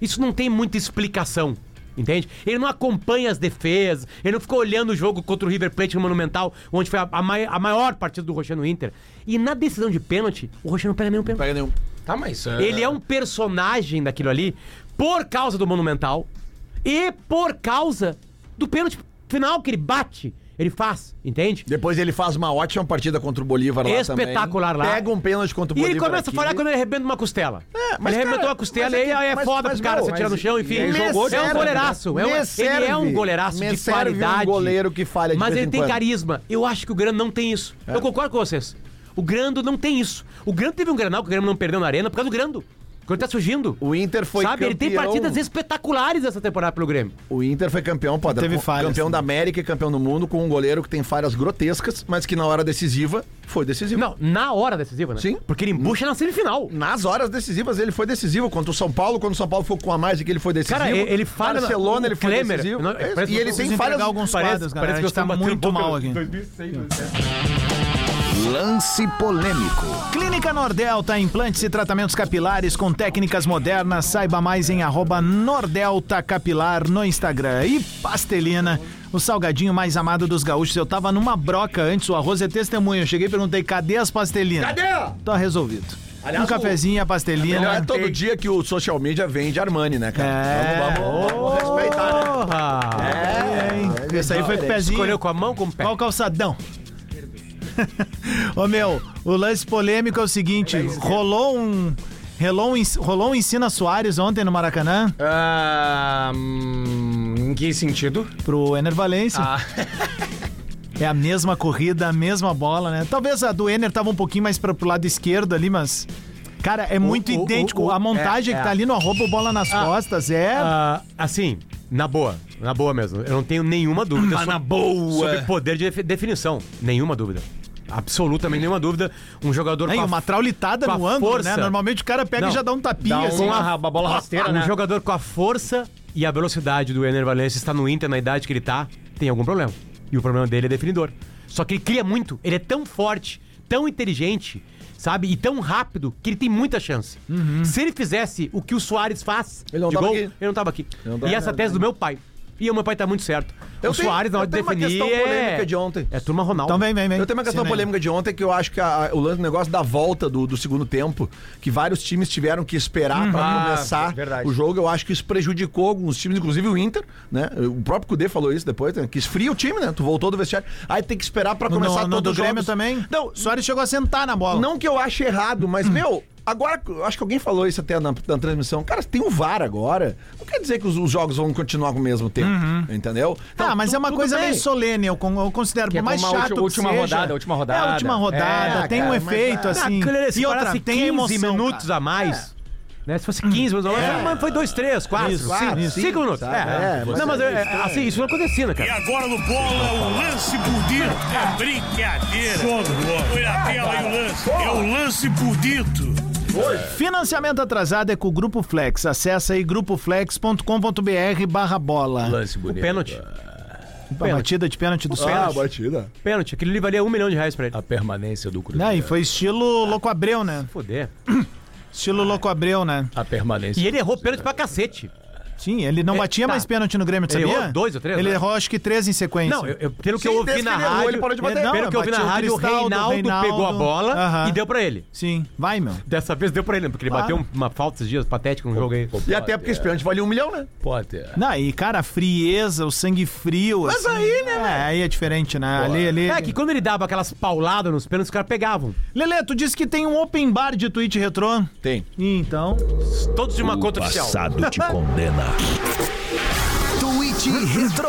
[0.01, 1.55] Isso não tem muita explicação.
[1.97, 2.27] Entende?
[2.45, 5.95] Ele não acompanha as defesas, ele não ficou olhando o jogo contra o River Plate
[5.95, 8.91] no Monumental, onde foi a, a mai- a maior partida do Rocher no Inter.
[9.27, 11.39] E na decisão de pênalti, o Rocher não pega nenhum pênalti.
[11.41, 11.71] Pega nenhum.
[12.05, 12.45] Tá, mas.
[12.47, 14.55] Ele é um personagem daquilo ali
[14.97, 16.27] por causa do Monumental
[16.83, 18.17] e por causa
[18.57, 18.97] do pênalti
[19.29, 20.33] final que ele bate,
[20.63, 21.63] ele faz, entende?
[21.67, 24.87] Depois ele faz uma ótima partida contra o Bolívar lá Espetacular também.
[24.87, 24.95] lá.
[24.95, 26.37] Pega um pênalti contra o E Bolívar ele começa aqui.
[26.37, 27.61] a falar quando ele arrebenta uma costela.
[27.99, 29.83] mas, ele arrebentou uma costela mas e é que- aí é mas- foda mas, pro
[29.89, 30.73] cara, meu, você tira no mas chão, enfim.
[30.75, 32.09] Ele jogou, é um serve, goleiraço.
[32.09, 34.45] É um, ele é serve, um goleiraço de serve um qualidade.
[34.45, 35.89] goleiro que falha de Mas ele em tem quando.
[35.89, 35.93] É.
[35.93, 36.41] carisma.
[36.49, 37.75] Eu acho que o Grando não tem isso.
[37.87, 38.75] Eu concordo com vocês.
[39.15, 40.25] O Grando não tem isso.
[40.45, 42.33] O Grando teve um Granal que o Grêmio não perdeu na arena por causa do
[42.33, 42.63] Grando.
[43.05, 43.77] Quando tá surgindo.
[43.79, 47.11] O Inter foi Sabe, ele tem campeão- partidas espetaculares essa temporada pelo Grêmio.
[47.29, 49.11] O Inter foi campeão, pode Teve falhas campeão também.
[49.11, 52.35] da América e campeão do mundo com um goleiro que tem falhas grotescas, mas que
[52.35, 53.99] na hora decisiva foi decisivo.
[53.99, 55.19] Não, na hora decisiva, né?
[55.21, 55.37] Sim.
[55.45, 56.69] Porque ele embucha na semifinal.
[56.71, 58.49] Nas horas decisivas ele foi decisivo.
[58.49, 60.39] Contra o São Paulo, quando o São Paulo foi com a mais e que ele
[60.39, 60.79] foi decisivo.
[60.79, 62.81] Cara, ele- falha na- Barcelona, ele foi decisivo.
[62.81, 63.99] não, É, parece e que ele tem falhas...
[64.01, 64.93] alguns parece- quadros, galera.
[64.93, 66.13] parece A que tá eu tô batendo muito mal aqui.
[68.53, 69.83] Lance polêmico.
[70.11, 74.05] Clínica Nordelta, implantes e tratamentos capilares com técnicas modernas.
[74.05, 77.65] Saiba mais em arroba Nordelta Capilar no Instagram.
[77.65, 78.79] E Pastelina,
[79.11, 80.75] o salgadinho mais amado dos gaúchos.
[80.75, 83.01] Eu tava numa broca antes, o arroz é testemunho.
[83.01, 84.67] Eu cheguei e perguntei, cadê as pastelinas?
[84.67, 85.13] Cadê?
[85.25, 85.97] Tá resolvido.
[86.23, 87.59] Aliás, um cafezinho, a pastelina.
[87.59, 90.29] Não é todo dia que o social media vende Armani, né, cara?
[90.29, 90.79] É.
[90.79, 93.71] Vamos, vamos, vamos respeitar, né?
[93.71, 93.91] É, hein?
[94.13, 94.93] Esse aí foi com o pezinho.
[94.93, 95.83] Escolheu com a mão com o pé?
[95.83, 96.55] Qual o calçadão?
[98.55, 101.93] Ô meu, o lance polêmico é o seguinte: rolou um.
[102.41, 108.27] Rolou um, rolou um Ensina Soares ontem no Maracanã Ah, hum, em que sentido?
[108.43, 109.39] pro Ener Valência.
[109.41, 109.59] Ah,
[110.99, 113.07] É a mesma corrida, a mesma bola, né?
[113.09, 116.07] Talvez a do Ener tava um pouquinho mais pra, pro lado esquerdo ali, mas.
[116.61, 117.83] Cara, é muito o- idêntico.
[117.83, 118.63] o- a montagem é, que é.
[118.63, 120.53] tá ali no arroba bola nas costas é.
[120.55, 121.57] Ah, assim,
[121.89, 123.21] na boa, na boa mesmo.
[123.21, 125.11] Eu não tenho nenhuma dúvida sobre, na boa.
[125.29, 126.59] sobre poder de defi- definição.
[126.81, 127.41] Nenhuma dúvida.
[127.97, 129.11] Absolutamente nenhuma dúvida.
[129.43, 131.49] Um jogador Aí, com a, uma traulitada no ângulo, força.
[131.55, 131.57] né?
[131.61, 133.43] Normalmente o cara pega Não, e já dá um tapinha dá assim.
[133.45, 134.65] uma, uma bola rasteira, um né?
[134.65, 138.45] jogador com a força e a velocidade do Ener Valencia está no Inter na idade
[138.47, 138.87] que ele tá,
[139.17, 139.71] tem algum problema.
[140.11, 141.09] E o problema dele é definidor.
[141.47, 142.39] Só que ele cria muito.
[142.43, 144.63] Ele é tão forte, tão inteligente,
[144.97, 145.31] sabe?
[145.31, 147.17] E tão rápido que ele tem muita chance.
[147.63, 150.23] Se ele fizesse o que o Soares faz Ele não de tava gol, aqui.
[150.23, 150.85] ele não tava aqui.
[151.05, 152.17] não e tava essa nada, tese do meu pai.
[152.63, 153.53] E o meu pai tá muito certo.
[153.81, 155.21] Eu o tenho- Soares, na hora eu de tenho uma definir, questão é...
[155.23, 156.07] polêmica de ontem.
[156.09, 156.71] É turma Ronaldo.
[156.71, 157.19] Então vem, vem, vem.
[157.19, 157.69] Eu tenho uma questão Sim, né?
[157.69, 160.47] polêmica de ontem que eu acho que a- o lance- o negócio da volta do,
[160.47, 164.47] do segundo tempo, que vários times tiveram que esperar pra Ah, começar verdade.
[164.47, 167.49] o jogo, eu acho que isso prejudicou alguns times, inclusive o Inter, né?
[167.57, 169.05] O próprio Cudê falou isso depois, né?
[169.11, 169.91] que esfria o time, né?
[169.93, 172.31] Tu voltou do vestiário, aí tem que esperar pra No, começar no, no todos do
[172.31, 172.65] os Grêmio jogos.
[172.65, 173.05] também.
[173.11, 174.61] Não, Soares chegou a sentar na bola.
[174.61, 178.13] não que eu ache errado, mas, meu, agora, acho que alguém falou isso até na,
[178.27, 178.83] na transmissão.
[178.83, 180.17] Cara, tem o VAR agora.
[180.39, 182.49] Não quer dizer que os, os jogos vão continuar com o mesmo tempo,
[182.91, 183.37] entendeu?
[183.53, 184.49] Então, ah, mas tu- é uma coisa bem.
[184.49, 185.89] meio solene, eu, eu considero.
[185.91, 187.91] Que é mais chato última- última seja, rodada, última É a rodada.
[187.93, 190.01] última rodada, É, tem um cara, mas efeito é- assim.
[190.01, 191.97] Ah, aquele- se e outra, tem 15 emoção, minutos cara.
[191.97, 192.53] a mais.
[193.05, 193.17] Né?
[193.17, 195.91] Se fosse 15 minutos a mais, mas foi 2, 3, 4, Isso, 5, quatro, cinco,
[195.91, 196.39] 5 minutos.
[196.39, 196.55] sabe?
[196.55, 198.95] É, É, Não, mas é, é, assim, isso não acontecia, né, E cara?
[198.95, 201.11] agora no bola, o lance bonito.
[201.33, 202.59] É brincadeira.
[203.29, 204.49] Foi na tela aí o lance.
[204.49, 206.32] É o lance bonito.
[206.97, 209.05] Financiamento atrasado é com o Grupo Flex.
[209.05, 212.27] Acesse aí grupoflex.com.br barra bola.
[212.27, 212.81] Lance O bonito.
[212.81, 213.19] pênalti.
[214.19, 215.55] A batida de pênalti do Ah, Santos.
[215.55, 216.07] batida.
[216.23, 216.53] Pênalti.
[216.53, 217.75] Aquele ali valia um milhão de reais pra ele.
[217.75, 218.85] A permanência do Cruzeiro.
[218.87, 220.65] Não, e foi estilo Louco Abreu, né?
[220.71, 221.09] Foder.
[221.91, 223.07] Estilo Louco Abreu, né?
[223.15, 223.81] A permanência.
[223.81, 225.09] E ele errou pênalti pra cacete.
[225.57, 226.53] Sim, ele não É, batia tá.
[226.53, 227.57] mais pênalti no Grêmio, tu Ele sabia?
[227.61, 228.35] errou dois ou três, Ele né?
[228.35, 229.55] errou acho que três em sequência.
[229.57, 231.09] Não, eu, eu- pelo que Sim, eu ouvi na ele errou, rádio.
[231.09, 231.63] ele parou de bater.
[231.63, 233.47] Não, pelo que eu ouvi na rádio, o Reinaldo, Reinaldo.
[233.47, 234.49] pegou a bola Aham.
[234.49, 235.05] e deu pra ele.
[235.11, 235.93] Sim, vai, meu.
[236.05, 237.23] Dessa vez deu pra ele, porque ele Claro.
[237.37, 239.07] bateu uma falta esses dias patética no jogo aí.
[239.27, 240.65] E até porque esse pênalti valia um milhão, né?
[240.81, 241.29] Potter.
[241.37, 243.83] Não, e cara, a frieza, o sangue frio.
[243.83, 245.83] Mas assim, aí, né, É, aí é diferente, né?
[245.85, 246.29] Ali, ali.
[246.29, 248.93] É que quando ele dava aquelas pauladas nos pênaltis, os caras pegavam.
[249.13, 251.63] Lelê, tu disse que tem um open bar de tweet retrô.
[251.81, 252.05] Tem.
[252.17, 252.75] Então.
[253.35, 254.25] Todos de uma conta oficial.
[254.25, 255.42] Passado te condena.
[256.99, 258.07] Tweet Retro.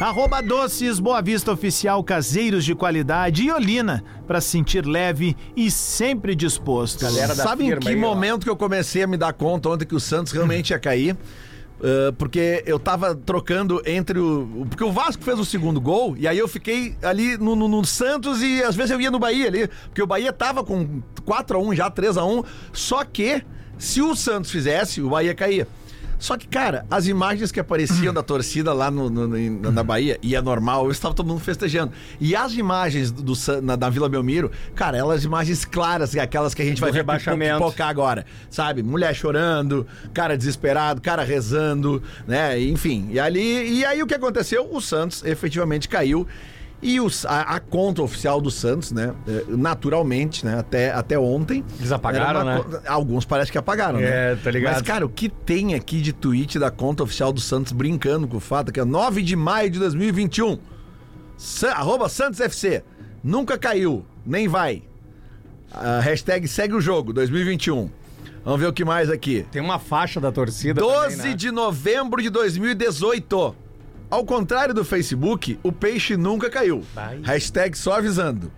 [0.00, 5.70] Arroba Doces Boa Vista Oficial, caseiros de qualidade e Olina, pra se sentir leve e
[5.70, 7.00] sempre disposto.
[7.02, 7.98] Galera da Sabe em que aí, ó.
[7.98, 11.16] momento que eu comecei a me dar conta ontem que o Santos realmente ia cair?
[11.78, 14.62] Uh, porque eu tava trocando entre o.
[14.62, 17.68] o- Porque o Vasco fez o segundo gol, e aí eu fiquei ali no, no-
[17.68, 19.68] no Santos e às vezes eu ia no Bahia ali.
[19.88, 22.44] Porque o Bahia tava com 4x1 já, 3x1.
[22.72, 23.42] Só que,
[23.78, 25.68] se o Santos fizesse, o Bahia caía.
[26.18, 30.18] Só que, cara, as imagens que apareciam da torcida lá no, no- no- na Bahia,
[30.22, 31.92] e é normal, eu estava todo mundo festejando.
[32.20, 36.62] E as imagens do, San- na, da Vila Belmiro, cara, elas imagens claras, aquelas que
[36.62, 37.04] a gente vai ver
[37.58, 38.82] pipocar agora, sabe?
[38.82, 42.58] Mulher chorando, cara desesperado, cara rezando, né?
[42.60, 44.68] Enfim, e ali, e aí o que aconteceu?
[44.72, 46.26] O Santos efetivamente caiu.
[46.82, 49.14] E os- a, a conta oficial do Santos, né?
[49.26, 50.58] eh, Naturalmente, né?
[50.58, 51.64] Até, até ontem.
[51.78, 52.80] Eles apagaram, uma né?
[52.86, 54.32] Alguns parece que apagaram, né?
[54.32, 54.74] É, tá ligado.
[54.74, 58.36] Mas, cara, o que tem aqui de tweet da conta oficial do Santos brincando com
[58.36, 60.58] o fato que é 9 de maio de 2021.
[61.36, 62.82] Sa arroba Santos FC.
[63.24, 64.82] Nunca caiu, nem vai.
[65.72, 67.90] A hashtag segue o jogo, 2021.
[68.44, 69.44] Vamos ver o que mais aqui.
[69.50, 70.80] Tem uma faixa da torcida.
[70.80, 71.34] 12 também, né?
[71.36, 73.56] de novembro de 2018.
[74.10, 76.84] Ao contrário do Facebook, o peixe nunca caiu.
[76.94, 77.20] Vai.
[77.22, 78.52] Hashtag só avisando.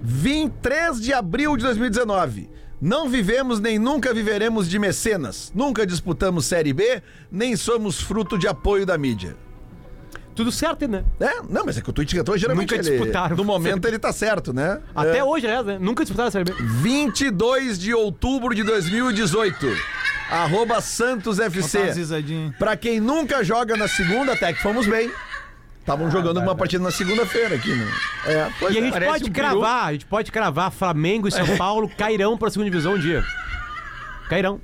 [0.00, 2.50] 23 de abril de 2019.
[2.80, 5.52] Não vivemos nem nunca viveremos de mecenas.
[5.54, 9.36] Nunca disputamos Série B, nem somos fruto de apoio da mídia.
[10.34, 11.04] Tudo certo, né?
[11.18, 13.36] É, não, mas é que o tweet retrô geralmente Nunca ele, disputaram.
[13.36, 14.80] no momento ele tá certo, né?
[14.94, 15.24] Até É.
[15.24, 15.78] hoje, aliás, né?
[15.80, 16.52] Nunca disputaram a Série B.
[16.62, 19.66] 22 de outubro de 2018.
[20.30, 21.92] Arroba Santos FC.
[21.92, 22.54] risadinha.
[22.58, 25.10] Pra quem nunca joga na segunda, até que fomos bem.
[25.80, 27.90] Estavam jogando uma partida na segunda-feira aqui, né?
[28.26, 28.84] É, pois E a é.
[28.84, 32.50] gente parece pode um cravar, a gente pode cravar Flamengo e São Paulo cairão pra
[32.50, 33.24] segunda divisão um dia.
[34.28, 34.60] Cairão.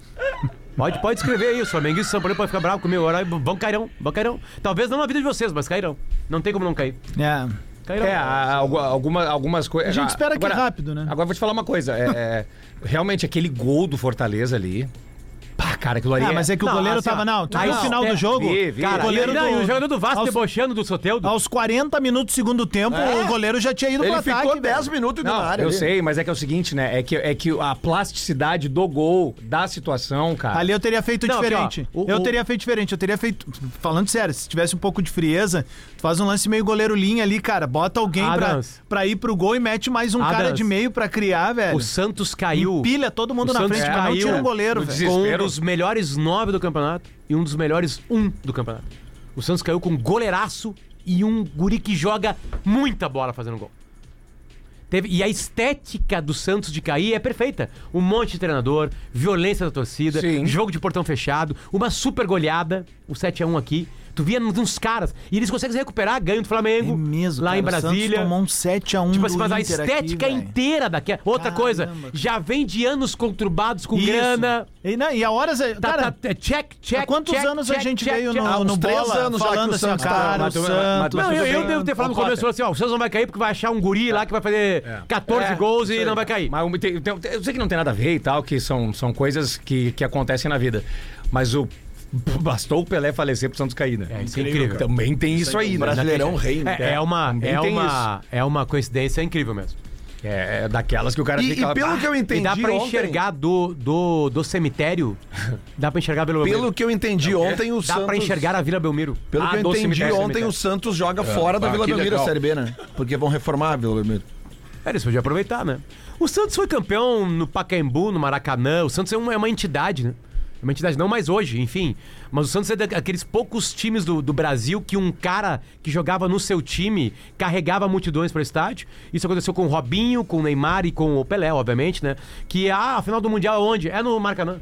[0.76, 3.24] Pode, pode escrever aí, os Flamengo e São Paulo pode ficar bravo comigo agora.
[3.24, 4.40] Vão cairão, vão cairão.
[4.62, 5.96] Talvez não na vida de vocês, mas cairão.
[6.28, 6.94] Não tem como não cair.
[7.18, 7.48] É.
[7.86, 8.06] Cairão.
[8.06, 9.96] É, alguma, algumas coisas.
[9.96, 11.02] A gente espera que é rápido, né?
[11.02, 11.96] Agora eu vou te falar uma coisa.
[11.96, 12.46] é, é,
[12.84, 14.88] realmente, aquele gol do Fortaleza ali.
[15.56, 16.24] Pá, cara, aquilo ali.
[16.24, 17.24] Ah, mas é que o Não, goleiro assim, ó, tava.
[17.24, 18.48] Não, tu aí viu o final do é, jogo?
[18.48, 18.82] vi, vi.
[18.82, 21.28] Cara, o goleiro e, não, e do- o jogador do Vasco aos- debochando do Soteldo.
[21.28, 24.46] Aos 40 minutos do segundo tempo, o goleiro já tinha ido Ele pro ataque.
[24.48, 24.90] ficou 10 velho.
[24.92, 25.62] minutos na área.
[25.62, 25.76] eu ali.
[25.76, 26.98] sei, mas é que é o seguinte, né?
[26.98, 30.58] É que, é que a plasticidade do gol, da situação, cara.
[30.58, 31.88] Ali eu teria feito Não, aqui, diferente.
[31.94, 32.92] ó, o- eu o- teria feito diferente.
[32.92, 33.46] Eu teria feito.
[33.80, 35.64] Falando sério, se tivesse um pouco de frieza,
[36.04, 37.66] faz um lance meio goleiro linha ali, cara.
[37.66, 38.82] Bota alguém pra, Adams.
[38.86, 40.36] pra ir pro gol e mete mais um Adams.
[40.36, 41.78] cara de meio pra criar, velho.
[41.78, 42.82] O Santos caiu.
[42.82, 44.98] Pilha todo mundo O na Santos frente, mas não caiu tira um goleiro, no velho.
[44.98, 45.44] com um desespero.
[45.44, 48.84] dos melhores nove do campeonato e um dos melhores um do campeonato.
[49.34, 50.74] O Santos caiu com um goleiraço
[51.06, 53.70] e um guri que joga muita bola fazendo gol.
[54.90, 57.70] Teve, e a estética do Santos de cair é perfeita.
[57.94, 60.44] Um monte de treinador, violência da torcida, Sim.
[60.44, 63.88] jogo de portão fechado, uma super goleada, o 7x1 aqui.
[64.14, 65.14] Tu via uns caras.
[65.32, 66.92] E eles conseguem se recuperar, ganham do Flamengo.
[66.92, 68.20] É mesmo, lá cara, em o Santos Brasília.
[68.20, 70.38] tomou um 7x1 Tipo assim, mas a aqui, estética velho.
[70.38, 71.18] inteira daquela.
[71.24, 71.98] Outra Caramba, coisa, cara.
[72.12, 74.06] já vem de anos conturbados com Isso.
[74.06, 74.66] grana.
[74.84, 75.60] E, não, e a horas...
[75.60, 77.00] é- Tá, cara, tá, é, check, check.
[77.02, 78.42] há quantos check, anos a check, gente check, veio check.
[78.42, 81.10] no, uns no três Bola anos falando assim, tá- cara, o Santos...
[81.10, 83.10] tu- Não, eu, eu devo ter falado no começo assim, ó, o Santos não vai
[83.10, 86.14] cair porque vai achar um guri lá que vai fazer 14 É, gols e não
[86.14, 86.48] vai cair.
[86.50, 89.56] Mas eu sei que não tem nada a ver e tal, que são, são coisas
[89.56, 90.84] que, que acontecem na vida.
[91.32, 91.66] Mas o.
[92.40, 94.06] Bastou o Pelé falecer pro Santos cair, né?
[94.10, 94.76] É, isso é incrível.
[94.76, 95.78] Também tem isso aí, né?
[95.78, 96.76] Brasileirão rei, né?
[96.78, 99.76] É, é uma, é, uma, é uma coincidência incrível mesmo.
[100.22, 101.70] É, é daquelas que o cara E, fica.
[101.70, 105.18] e pelo "Ah, que eu entendi e dá pra ontem, enxergar do, do, do cemitério,
[105.76, 108.06] dá pra enxergar pelo pelo que eu entendi ontem, o Dá Santos...
[108.06, 109.18] pra enxergar a Vila Belmiro.
[109.30, 110.48] Pelo Ah, que eu entendi cemitério, ontem, cemitério.
[110.48, 112.24] o Santos joga fora da ah, Vila Belmiro, a.
[112.24, 112.74] Série B, né?
[112.96, 114.22] Porque vão reformar a Vila Belmiro.
[114.82, 115.78] É, eles podiam aproveitar, né?
[116.18, 118.84] O Santos foi campeão no Pacaembu, no Maracanã.
[118.84, 120.14] O Santos é uma, é uma entidade, né?
[120.64, 121.94] Uma entidade, não mais hoje, enfim.
[122.32, 126.26] Mas o Santos é daqueles poucos times do, do Brasil que um cara que jogava
[126.26, 128.88] no seu time carregava multidões para o estádio.
[129.12, 132.16] Isso aconteceu com o Robinho, com o Neymar e com o Pelé, obviamente, né?
[132.48, 133.88] Que, ah, a final do Mundial é onde?
[133.90, 134.58] É no Maracanã.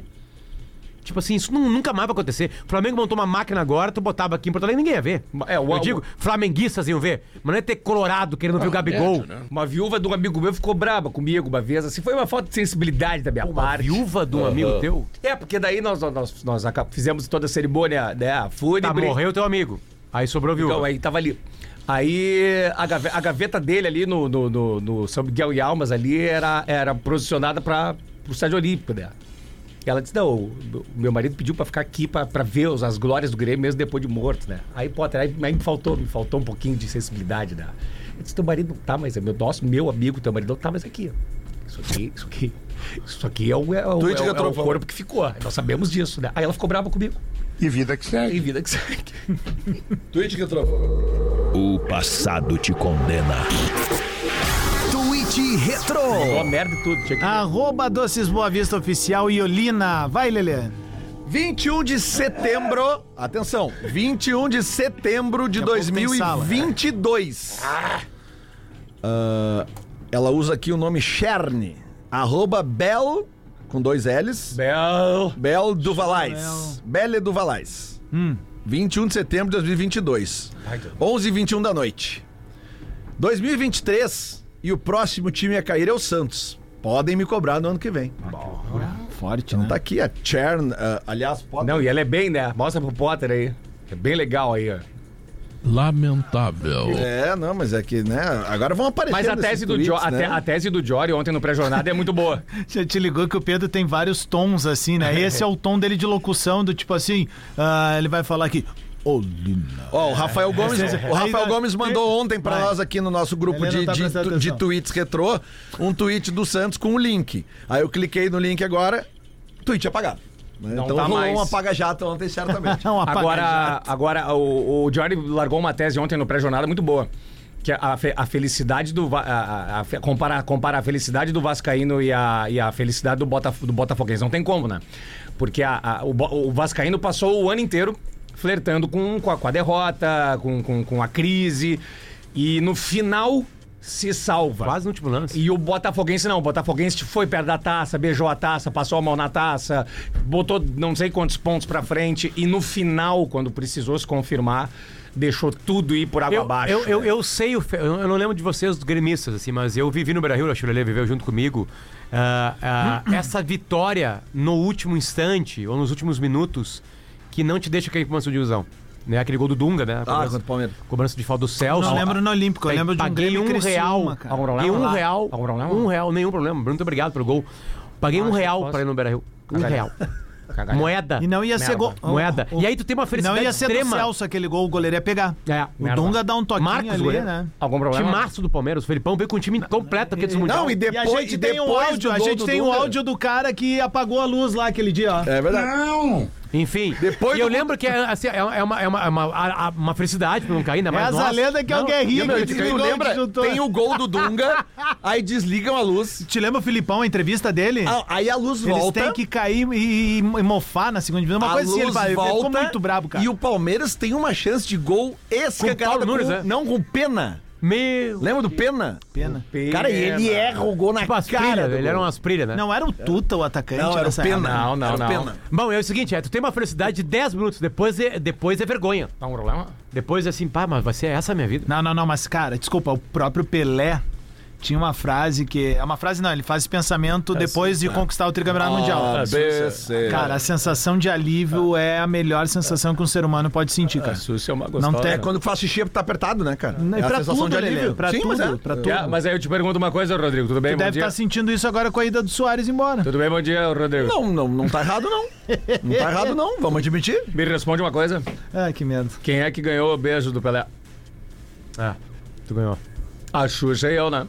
[1.03, 2.49] Tipo assim, isso nu- nunca mais vai acontecer.
[2.65, 5.23] O Flamengo montou uma máquina agora, tu botava aqui em Porto Alegre ninguém ia ver.
[5.47, 7.23] É, o- Eu digo, flamenguistas iam ver.
[7.43, 9.23] Mas não é ter colorado querendo ver o Gabigol.
[9.49, 12.47] Uma viúva de um amigo meu ficou braba comigo uma vez, assim, foi uma falta
[12.49, 13.83] de sensibilidade da minha Uma parte.
[13.83, 15.05] viúva de um amigo teu.
[15.21, 19.01] É, porque daí nós, nós, nós aca- fizemos toda a cerimônia, né, fúnebre.
[19.01, 19.79] Tá, morreu teu amigo.
[20.11, 20.73] Aí sobrou viúva.
[20.73, 21.37] Então, aí tava ali.
[21.87, 25.91] Aí a, gave- a gaveta dele ali no, no, no, no São Miguel e Almas
[25.91, 27.95] ali era, era posicionada para
[28.27, 29.11] o estádio olímpico dela.
[29.85, 30.49] E ela disse, não,
[30.95, 33.77] meu marido pediu pra ficar aqui pra, pra ver os- as glórias do Grêmio mesmo
[33.77, 34.59] depois de morto, né?
[34.73, 37.67] Aí, Potter, aí, aí me faltou, me faltou um pouquinho de sensibilidade, né?
[38.17, 40.55] Eu disse, teu marido não tá mais, é meu, nosso, meu amigo, teu marido não
[40.55, 41.11] tá mais aqui.
[41.67, 42.53] Isso aqui, isso aqui,
[43.05, 44.63] isso aqui é o, é o, é é o favor.
[44.65, 45.29] corpo que ficou.
[45.43, 46.31] Nós sabemos disso, né?
[46.35, 47.15] Aí ela ficou brava comigo.
[47.59, 48.39] E vida que E segue.
[48.39, 49.03] vida que segue.
[50.11, 53.35] Tweet que O passado te condena.
[55.41, 56.43] Retro.
[56.45, 57.03] Merda e tudo.
[57.05, 57.25] Tinha que...
[57.25, 60.07] Arroba Doces Boa Vista Oficial e Olina.
[60.07, 60.69] Vai, Lelê.
[61.27, 66.45] 21 de setembro, atenção, 21 de setembro de Daqui a pouco tem sala.
[66.45, 67.59] 2022.
[69.01, 69.65] Ah,
[70.11, 71.77] ela usa aqui o nome Cherne,
[72.11, 73.27] arroba Bel,
[73.67, 75.33] com dois L's, Bel.
[75.35, 76.81] Bel Duvalais.
[76.85, 77.99] Belle Duvalais.
[78.63, 80.51] 21 de setembro de 2022.
[81.01, 82.23] 11 h 21 da noite.
[83.17, 86.57] 2023 e o próximo time a cair é o Santos.
[86.81, 88.11] Podem me cobrar no ano que vem.
[89.19, 92.51] Forte, Então tá aqui a Chern, ah, aliás, pode Não, e ela é bem, né?
[92.55, 93.53] Mostra pro Potter aí.
[93.91, 94.77] É bem legal aí, ó.
[95.65, 96.91] Lamentável.
[96.97, 98.19] É, não, mas é que, né?
[98.47, 99.13] Agora vão aparecer.
[99.13, 100.17] Mas a tese, do tweets, jo a, né?
[100.19, 102.43] te- a tese do Jory ontem no pré-jornada é muito boa.
[102.67, 105.17] Já te ligou que o Pedro tem vários tons, assim, né?
[105.21, 108.65] Esse é o tom dele de locução, do tipo assim, ah, ele vai falar aqui,
[109.05, 109.89] Olina.
[109.91, 113.11] Ó, o Rafael Gomes, Esse- o Rafael aí- Gomes mandou ontem pra nós aqui no
[113.11, 115.39] nosso grupo de, tá de, tu- de tweets retrô,
[115.79, 117.45] um tweet do Santos com um link.
[117.67, 119.05] Aí eu cliquei no link agora,
[119.65, 120.19] tweet apagado.
[120.61, 120.73] né?
[120.75, 121.37] Não então tá rolou mais.
[121.37, 122.85] um apaga-jato ontem, certamente.
[122.85, 127.09] Não, apaga Agora, agora o, o Jory largou uma tese ontem no pré-jornada muito boa.
[127.61, 129.07] Que a, fe- a felicidade do.
[129.07, 129.33] Va- A,
[129.77, 133.25] a, a fe- compara, compara a felicidade do Vascaíno e a, e a felicidade do,
[133.25, 134.21] Botaf do Botafoguense.
[134.21, 134.81] Não tem como, né?
[135.37, 137.97] Porque a, a- o, Bo- o Vascaíno passou o ano inteiro
[138.33, 141.79] flertando com, com, a, com a derrota, com, com, com a crise.
[142.35, 143.45] E no final
[143.83, 144.63] se salva.
[144.63, 145.37] Quase no último lance.
[145.37, 149.01] E o Botafoguense não, o Botafoguense foi perto da taça, beijou a taça, passou a
[149.01, 149.85] mão na taça,
[150.25, 154.69] botou não sei quantos pontos pra frente e no final, quando precisou se confirmar,
[155.13, 156.73] deixou tudo ir por água Eu, abaixo.
[156.73, 159.91] eu, eu, eu sei, o eu não lembro de vocês, dos gremistas, assim, mas eu
[159.91, 161.67] vivi no Brasil, a Chulele viveu junto comigo.
[162.11, 166.81] Ah, ah, essa vitória no último instante, ou nos últimos minutos,
[167.33, 168.65] que não te deixa cair com uma divisão.
[169.05, 169.17] Né?
[169.17, 169.95] Aquele gol do Dunga, né?
[170.01, 170.75] Ah, cobrança, contra o Palmeiras.
[170.87, 171.89] cobrança de falta do Celso.
[171.89, 174.17] Não lembro no Olímpico, eu Paguei- lembro de um paguei um e real.
[174.55, 175.29] Paguei um real.
[175.73, 176.55] Um real, nenhum problema.
[176.55, 177.43] Bruno, muito obrigado pelo gol.
[177.99, 178.71] Paguei um real posso.
[178.71, 179.23] pra ir no Beira-Rio.
[179.51, 179.91] Um real.
[180.75, 181.19] Moeda.
[181.21, 181.77] E não ia ser Merda.
[181.77, 181.93] gol.
[182.01, 182.47] Moeda.
[182.51, 183.97] o- E aí tu tem uma felicidade Não ia ser do extrema.
[183.97, 185.35] Celso aquele gol, o goleiro ia pegar.
[185.47, 185.63] É.
[185.79, 186.01] O Merda.
[186.01, 187.25] Dunga dá um toquinho Marcos, ali, goleiro.
[187.25, 187.47] né?
[187.59, 188.05] Algum problema?
[188.05, 188.83] Timaço do Palmeiras.
[188.83, 190.59] O Felipão veio com um time completo aqui do Mundial.
[190.59, 192.45] Não, e E depois, a gente e tem um depois áudio, do a gente do
[192.45, 195.21] tem um áudio do cara que apagou a luz lá aquele dia, ó.
[195.23, 195.65] É verdade.
[195.77, 196.27] Não!
[196.53, 196.95] Enfim.
[197.01, 199.67] Depois e eu do- lembro que é, assim, é, uma, é, uma, é uma, a-
[199.67, 201.23] a- uma felicidade pra não cair, ainda É mais a nós.
[201.23, 202.27] Zalenda que é o Guerrinha.
[202.27, 203.27] Que desligou, lembra?
[203.27, 204.63] Tem o gol do Dunga,
[205.01, 207.85] aí desligam a luz, Te lembra o Filipão, a entrevista dele?
[207.87, 209.01] ah, aí a luz Eles volta.
[209.01, 211.39] têm que cair e, e- e mofar na segunda divisão.
[211.41, 213.23] Uma a coisa assim, ele, vai, ele ficou volta muito brabo, cara.
[213.23, 216.41] E o Palmeiras tem uma chance de gol escancarada né?
[216.45, 217.41] Não, com pena.
[217.63, 218.19] Meu.
[218.19, 218.99] Lembra do Pena?
[219.13, 219.45] Pena.
[219.71, 221.65] Cara, e ele erra o gol na Tipo as cara.
[221.69, 221.89] do ele gol.
[221.91, 222.57] era umas prilhas, né?
[222.57, 224.35] Não era o Tuta o atacante Não, era o nessa Pena.
[224.49, 224.53] época.
[224.53, 225.07] Não, não, Era o não.
[225.07, 225.35] Pena.
[225.49, 228.59] Bom, é o seguinte, é, tu tem uma felicidade de 10 minutos, depois é, depois
[228.59, 229.07] é vergonha.
[229.17, 229.67] Tá um problema?
[229.93, 231.63] Depois é assim, pá, mas vai ser essa a minha vida.
[231.65, 234.01] Não, não, não, mas cara, desculpa, o próprio Pelé
[234.63, 235.75] tinha uma frase que.
[235.75, 239.03] É uma frase, não, ele faz esse pensamento depois de conquistar o tricampeonato mundial.
[239.27, 240.07] BC.
[240.09, 243.99] Cara, a sensação de alívio é a melhor sensação que um ser humano pode sentir,
[244.01, 244.13] cara.
[244.13, 244.91] Isso é uma gostosa.
[244.91, 246.77] Não tem- É quando faz xixi tá apertado, né, cara?
[246.95, 247.95] É a pra sensação tudo, de Lelê, alívio.
[247.95, 248.57] pra Sim, mas tudo, é.
[248.57, 248.89] pra tudo.
[248.89, 250.47] É, mas aí eu te pergunto uma coisa, Rodrigo.
[250.47, 250.71] Tudo bem?
[250.71, 251.01] Tu bom deve dia.
[251.01, 253.03] estar sentindo isso agora com a ida do Soares embora.
[253.03, 253.29] Tudo bem?
[253.29, 254.07] Bom dia, Rodrigo.
[254.07, 255.25] Não, não, não tá errado, não.
[255.83, 256.59] Não tá errado, não.
[256.61, 257.21] Vamos admitir.
[257.33, 258.23] Me responde uma coisa.
[258.53, 259.09] Ai, que medo.
[259.21, 260.65] Quem é que ganhou o beijo do Pelé?
[261.77, 261.95] Ah,
[262.47, 262.77] tu ganhou.
[263.31, 264.27] A Xuxa e eu, né?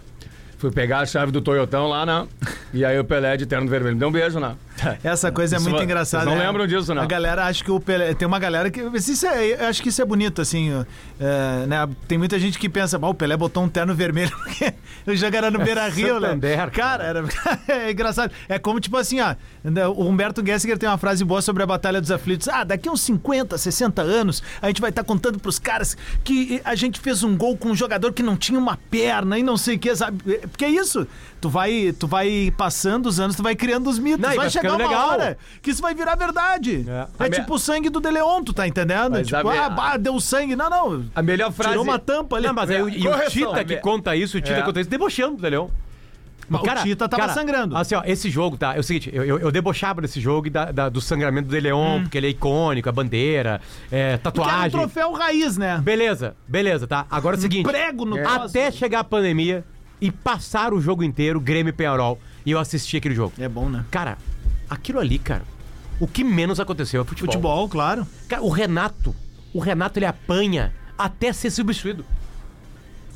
[0.64, 2.26] Fui pegar a chave do Toyotão lá, né?
[2.72, 4.56] E aí o Pelé de terno vermelho me deu um beijo, né?
[5.04, 6.24] Essa coisa é muito va- engraçada.
[6.24, 6.46] vocês não né?
[6.48, 7.02] lembram disso, não?
[7.02, 8.14] A galera acha que o Pelé.
[8.14, 8.80] Tem uma galera que.
[8.80, 10.70] Isso é, eu acho que isso é bonito, assim.
[11.20, 11.88] é, né?
[12.08, 14.74] Tem muita gente que pensa, "Bah, o Pelé botou um terno vermelho porque
[15.06, 16.38] o jogo era no Beira Rio, né?
[16.72, 17.24] Cara, era,
[17.68, 18.32] é engraçado.
[18.48, 19.34] É como, tipo assim, ó.
[19.96, 22.48] O Humberto Gessinger tem uma frase boa sobre a Batalha dos Aflitos.
[22.48, 26.74] Ah, daqui uns 50, 60 anos, a gente vai estar contando pros caras que a
[26.74, 29.76] gente fez um gol com um jogador que não tinha uma perna e não sei
[29.76, 30.18] o que, sabe?
[30.48, 31.06] Porque é isso.
[31.44, 34.18] Tu vai, tu vai passando os anos, tu vai criando os mitos.
[34.20, 35.10] Não, vai vai chegar uma legal.
[35.10, 36.86] hora que isso vai virar verdade.
[37.18, 37.26] É.
[37.26, 39.12] É, tipo o sangue do Deleon, tu tá entendendo?
[39.12, 40.56] Mas tipo, me- ah, bah, deu sangue.
[40.56, 41.04] Não, não.
[41.14, 41.72] A melhor frase.
[41.72, 42.46] Tirou uma tampa ali.
[42.46, 43.28] Não, mas o- e o Correção.
[43.50, 44.62] Tita que conta isso, o Tita É.
[44.62, 45.70] conta isso debochando do Leão.
[46.48, 47.76] Mas o Tita tava sangrando.
[47.76, 48.74] Assim, ó, esse jogo, tá?
[48.76, 51.54] É o seguinte, eu, eu, eu debochava desse jogo e da, da- do sangramento do
[51.54, 54.70] De Leon, porque ele é icônico, a bandeira, é, Porque era um tatuagem.
[54.80, 55.78] troféu raiz, né?
[55.82, 57.06] Beleza, beleza, tá?
[57.10, 57.64] Agora é o seguinte.
[57.66, 59.64] Prego no Até chegar a pandemia
[60.00, 63.32] e passar o jogo inteiro, Grêmio e Penharol, e eu assisti aquele jogo.
[63.38, 63.84] É bom, né?
[63.90, 64.18] Cara,
[64.68, 65.42] aquilo ali, cara,
[66.00, 67.32] o que menos aconteceu é futebol.
[67.32, 68.06] Futebol, claro.
[68.28, 69.14] Cara, o Renato,
[69.52, 72.04] o Renato ele apanha até ser substituído.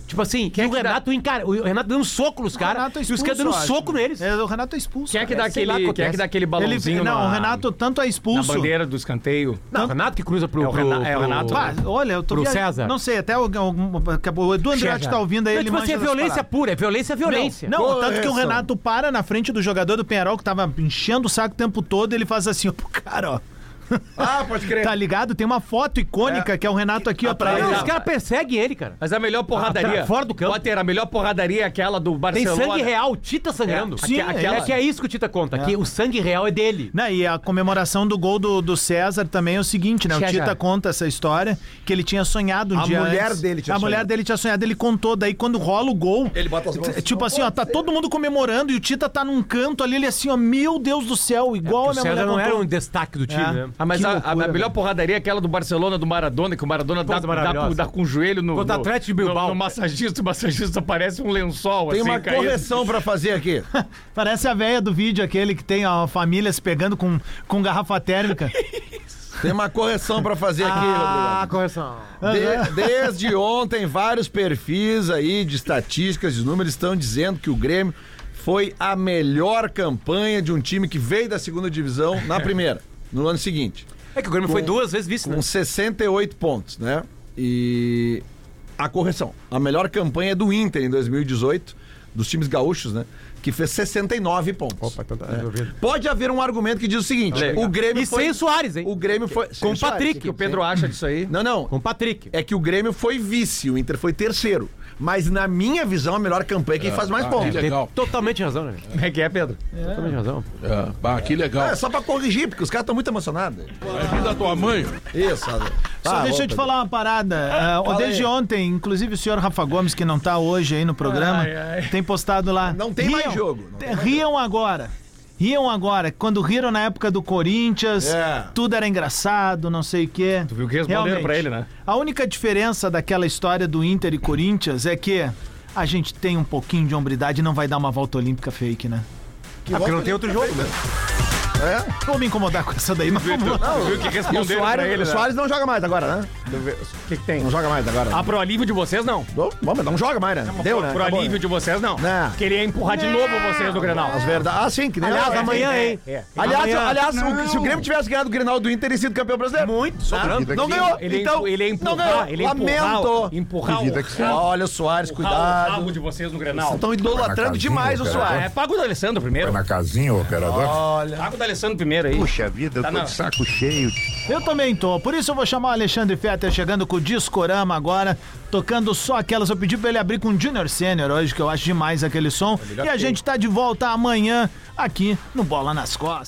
[0.09, 3.23] Tipo assim, e o Renato encara, o Renato dando soco nos caras, é e os
[3.23, 4.01] caras dando eu soco acho.
[4.01, 4.21] neles.
[4.23, 5.13] É, o Renato é expulso.
[5.13, 6.11] Quem é que dá sei lá, aquele, quem é acontece.
[6.13, 8.53] que dá aquele Ele, balãozinho não, na, o Renato tanto é na expulso.
[8.55, 9.59] bandeira do escanteio?
[9.71, 11.55] Não, o Renato que cruza pro, É o pro- Renato- é o pro- Renato.
[11.55, 12.87] Ah, olha, eu tô Pro via- César?
[12.89, 15.11] Não sei, até o, o, o Edu Andrade César.
[15.11, 16.51] tá ouvindo aí, Não, ele tipo assim, é das violência paradas.
[16.51, 17.69] pura, é violência, é violência.
[17.69, 18.33] Não, tanto que o.
[18.33, 21.83] Renato para na frente do jogador do Penharol que tava enchendo o saco o tempo
[21.83, 23.41] todo, ele faz assim, ó, pro cara, ó.
[24.17, 24.85] Ah, pode crer.
[24.85, 25.35] Tá ligado?
[25.35, 27.77] Tem uma foto icônica que é o Renato aqui, ó, pra Não, ele.
[27.77, 28.97] os caras perseguem ele, cara.
[29.01, 30.03] Mas a melhor porradaria.
[30.03, 30.53] Ah, fora do campo.
[30.53, 32.65] Potter, a melhor porradaria é aquela do Tem Barcelona.
[32.65, 33.97] sangue real, o Tita sangrando.
[34.03, 34.57] É, sim, aquela...
[34.57, 36.91] é que é isso que o Tita conta, que o sangue real é dele.
[36.93, 40.17] Né, e a comemoração do gol do, do César também é o seguinte, né?
[40.17, 40.33] O César.
[40.33, 43.41] Tita conta essa história, que ele tinha sonhado um A dia mulher antes.
[43.41, 44.09] dele tinha A mulher sonhado.
[44.09, 46.31] dele tinha sonhado, ele contou, daí quando rola o gol...
[46.35, 47.73] Ele bota as mãos assim, Tipo não assim, ó, tá ser.
[47.73, 51.07] todo mundo comemorando e o Tita tá num canto ali, ele assim, ó, meu Deus
[51.07, 52.65] do céu, igual o a minha César mulher não era contou.
[52.65, 53.53] um destaque do time, É.
[53.53, 53.69] né?
[53.79, 56.67] Ah, mas a, loucura, a melhor porradaria é aquela do Barcelona, do Maradona, que o
[56.67, 59.43] Maradona dá, dá, dá com o joelho no, Contra Atlético de Bilbao.
[59.45, 62.43] no, no massagista, o massagista parece um lençol, Tem assim, uma caído.
[62.43, 63.63] correção pra fazer aqui.
[64.15, 68.01] Parece a velha do vídeo, aquele que tem a família se pegando com, com garrafa
[68.01, 68.51] térmica.
[69.41, 71.53] Tem uma correção pra fazer aqui, Ah, Rodrigo.
[71.55, 71.97] correção.
[72.33, 77.95] De- desde ontem, vários perfis aí de estatísticas, de números, estão dizendo que o Grêmio
[78.33, 82.81] foi a melhor campanha de um time que veio da segunda divisão na primeira,
[83.13, 83.87] no ano seguinte.
[84.15, 85.35] É que o Grêmio foi duas vezes vice, né?
[85.37, 87.03] Com 68 pontos, né?
[87.37, 88.23] E
[88.77, 89.33] a correção.
[89.51, 91.77] A melhor campanha é do Inter em 2018,
[92.15, 93.05] dos times gaúchos, né?
[93.41, 94.77] Que fez 69 pontos.
[94.81, 95.73] Opa, então tá resolvido.
[95.81, 97.65] Pode haver um argumento que diz o seguinte: Legal.
[97.65, 98.23] o Grêmio E foi.
[98.23, 98.85] sem o Soares, hein?
[98.87, 99.49] O Grêmio foi.
[99.61, 100.19] Com o Patrick.
[100.19, 101.25] O que o Pedro acha disso aí?
[101.31, 101.67] Não, não.
[101.67, 102.29] Com o Patrick.
[102.33, 104.69] É que o Grêmio foi vice, o Inter foi terceiro.
[105.01, 107.51] Mas na minha visão, a melhor campanha é quem faz mais pontos.
[107.53, 107.89] que legal.
[107.95, 108.75] Totalmente razão, né?
[108.91, 109.57] Como é que é, Pedro?
[109.73, 110.45] Totalmente razão.
[110.63, 111.67] É, bah, que legal.
[111.69, 113.65] É só pra corrigir, porque os caras estão muito emocionados.
[113.81, 114.85] Vai vir da tua mãe.
[115.15, 115.45] Isso.
[116.03, 117.51] Só Ah, deixa eu te falar uma parada.
[117.53, 118.27] Ah, Fala desde aí.
[118.29, 121.83] ontem, inclusive o senhor Rafa Gomes, que não tá hoje aí no programa, Ai, ai.
[121.91, 122.73] tem postado lá.
[122.73, 124.91] Não tem mais jogo, não tem mais riam agora.
[125.39, 126.11] Riam agora.
[126.11, 128.47] Quando riram na época do Corinthians, É.
[128.55, 130.45] tudo era engraçado, não sei o quê.
[130.49, 131.65] Tu viu que responderam pra ele, né?
[131.87, 135.31] A única diferença daquela história do Inter e Corinthians é que
[135.77, 138.89] a gente tem um pouquinho de hombridade e não vai dar uma volta olímpica fake,
[138.89, 139.01] né?
[139.73, 140.65] Ah, porque não tem outro jogo, né?
[141.61, 142.07] É?
[142.07, 143.59] Vou me incomodar com essa daí, mas vamos lá.
[143.59, 145.13] Tu viu que E o responderam pra Soares, ele, o né?
[145.13, 146.29] Soares não joga mais agora, né?
[146.49, 147.43] O que, que tem?
[147.43, 148.11] Não joga mais agora.
[148.15, 149.25] Ah, pro alívio de vocês, não.
[149.33, 150.53] Bom, mas não joga mais, né?
[150.63, 150.93] Deu, né?
[150.93, 151.41] Pro Acabou, alívio né?
[151.41, 151.97] de vocês, não.
[151.99, 152.31] Não.
[152.33, 154.11] Queria empurrar de novo vocês do Grenal.
[154.15, 154.61] As verdades.
[154.63, 156.01] Ah, sim, que nem Aliás, É, amanhã, é, hein?
[156.07, 156.23] É.
[156.37, 156.89] Aliás, Amanhã.
[156.89, 159.71] aliás o- se o Grêmio tivesse ganhado o Grenal do Inter, teria sido campeão brasileiro.
[159.71, 160.55] Muito, sobrando.
[160.55, 160.97] Não ganhou.
[161.01, 162.27] Ele, então, ele não empurrar, ganhou.
[162.29, 163.29] ele empurrar, Lamento.
[163.33, 165.93] empurrar Vida que rabo- Olha o Soares, empurrar o rabo cuidado.
[165.93, 166.75] de vocês no Grenal.
[166.75, 168.07] Estão idolatrando demais o.
[168.07, 168.45] Soares.
[168.45, 169.53] É, paga o do Alessandro primeiro.
[169.53, 170.65] Vai na casinha, o operador.
[170.65, 171.17] Olha.
[171.17, 172.17] Paga o do Alessandro primeiro aí.
[172.17, 173.05] Puxa vida, eu Tá tô não.
[173.05, 173.91] de saco cheio.
[174.29, 174.99] Eu também tô.
[175.01, 178.19] Por isso eu vou chamar o Alexandre Fetter chegando com o Discorama agora,
[178.51, 179.49] tocando só aquelas.
[179.51, 182.31] Eu pedi pra ele abrir com o Junior Senior hoje, que eu acho demais aquele
[182.31, 182.59] som.
[182.85, 186.27] E a gente tá de volta amanhã aqui no Bola nas Costas.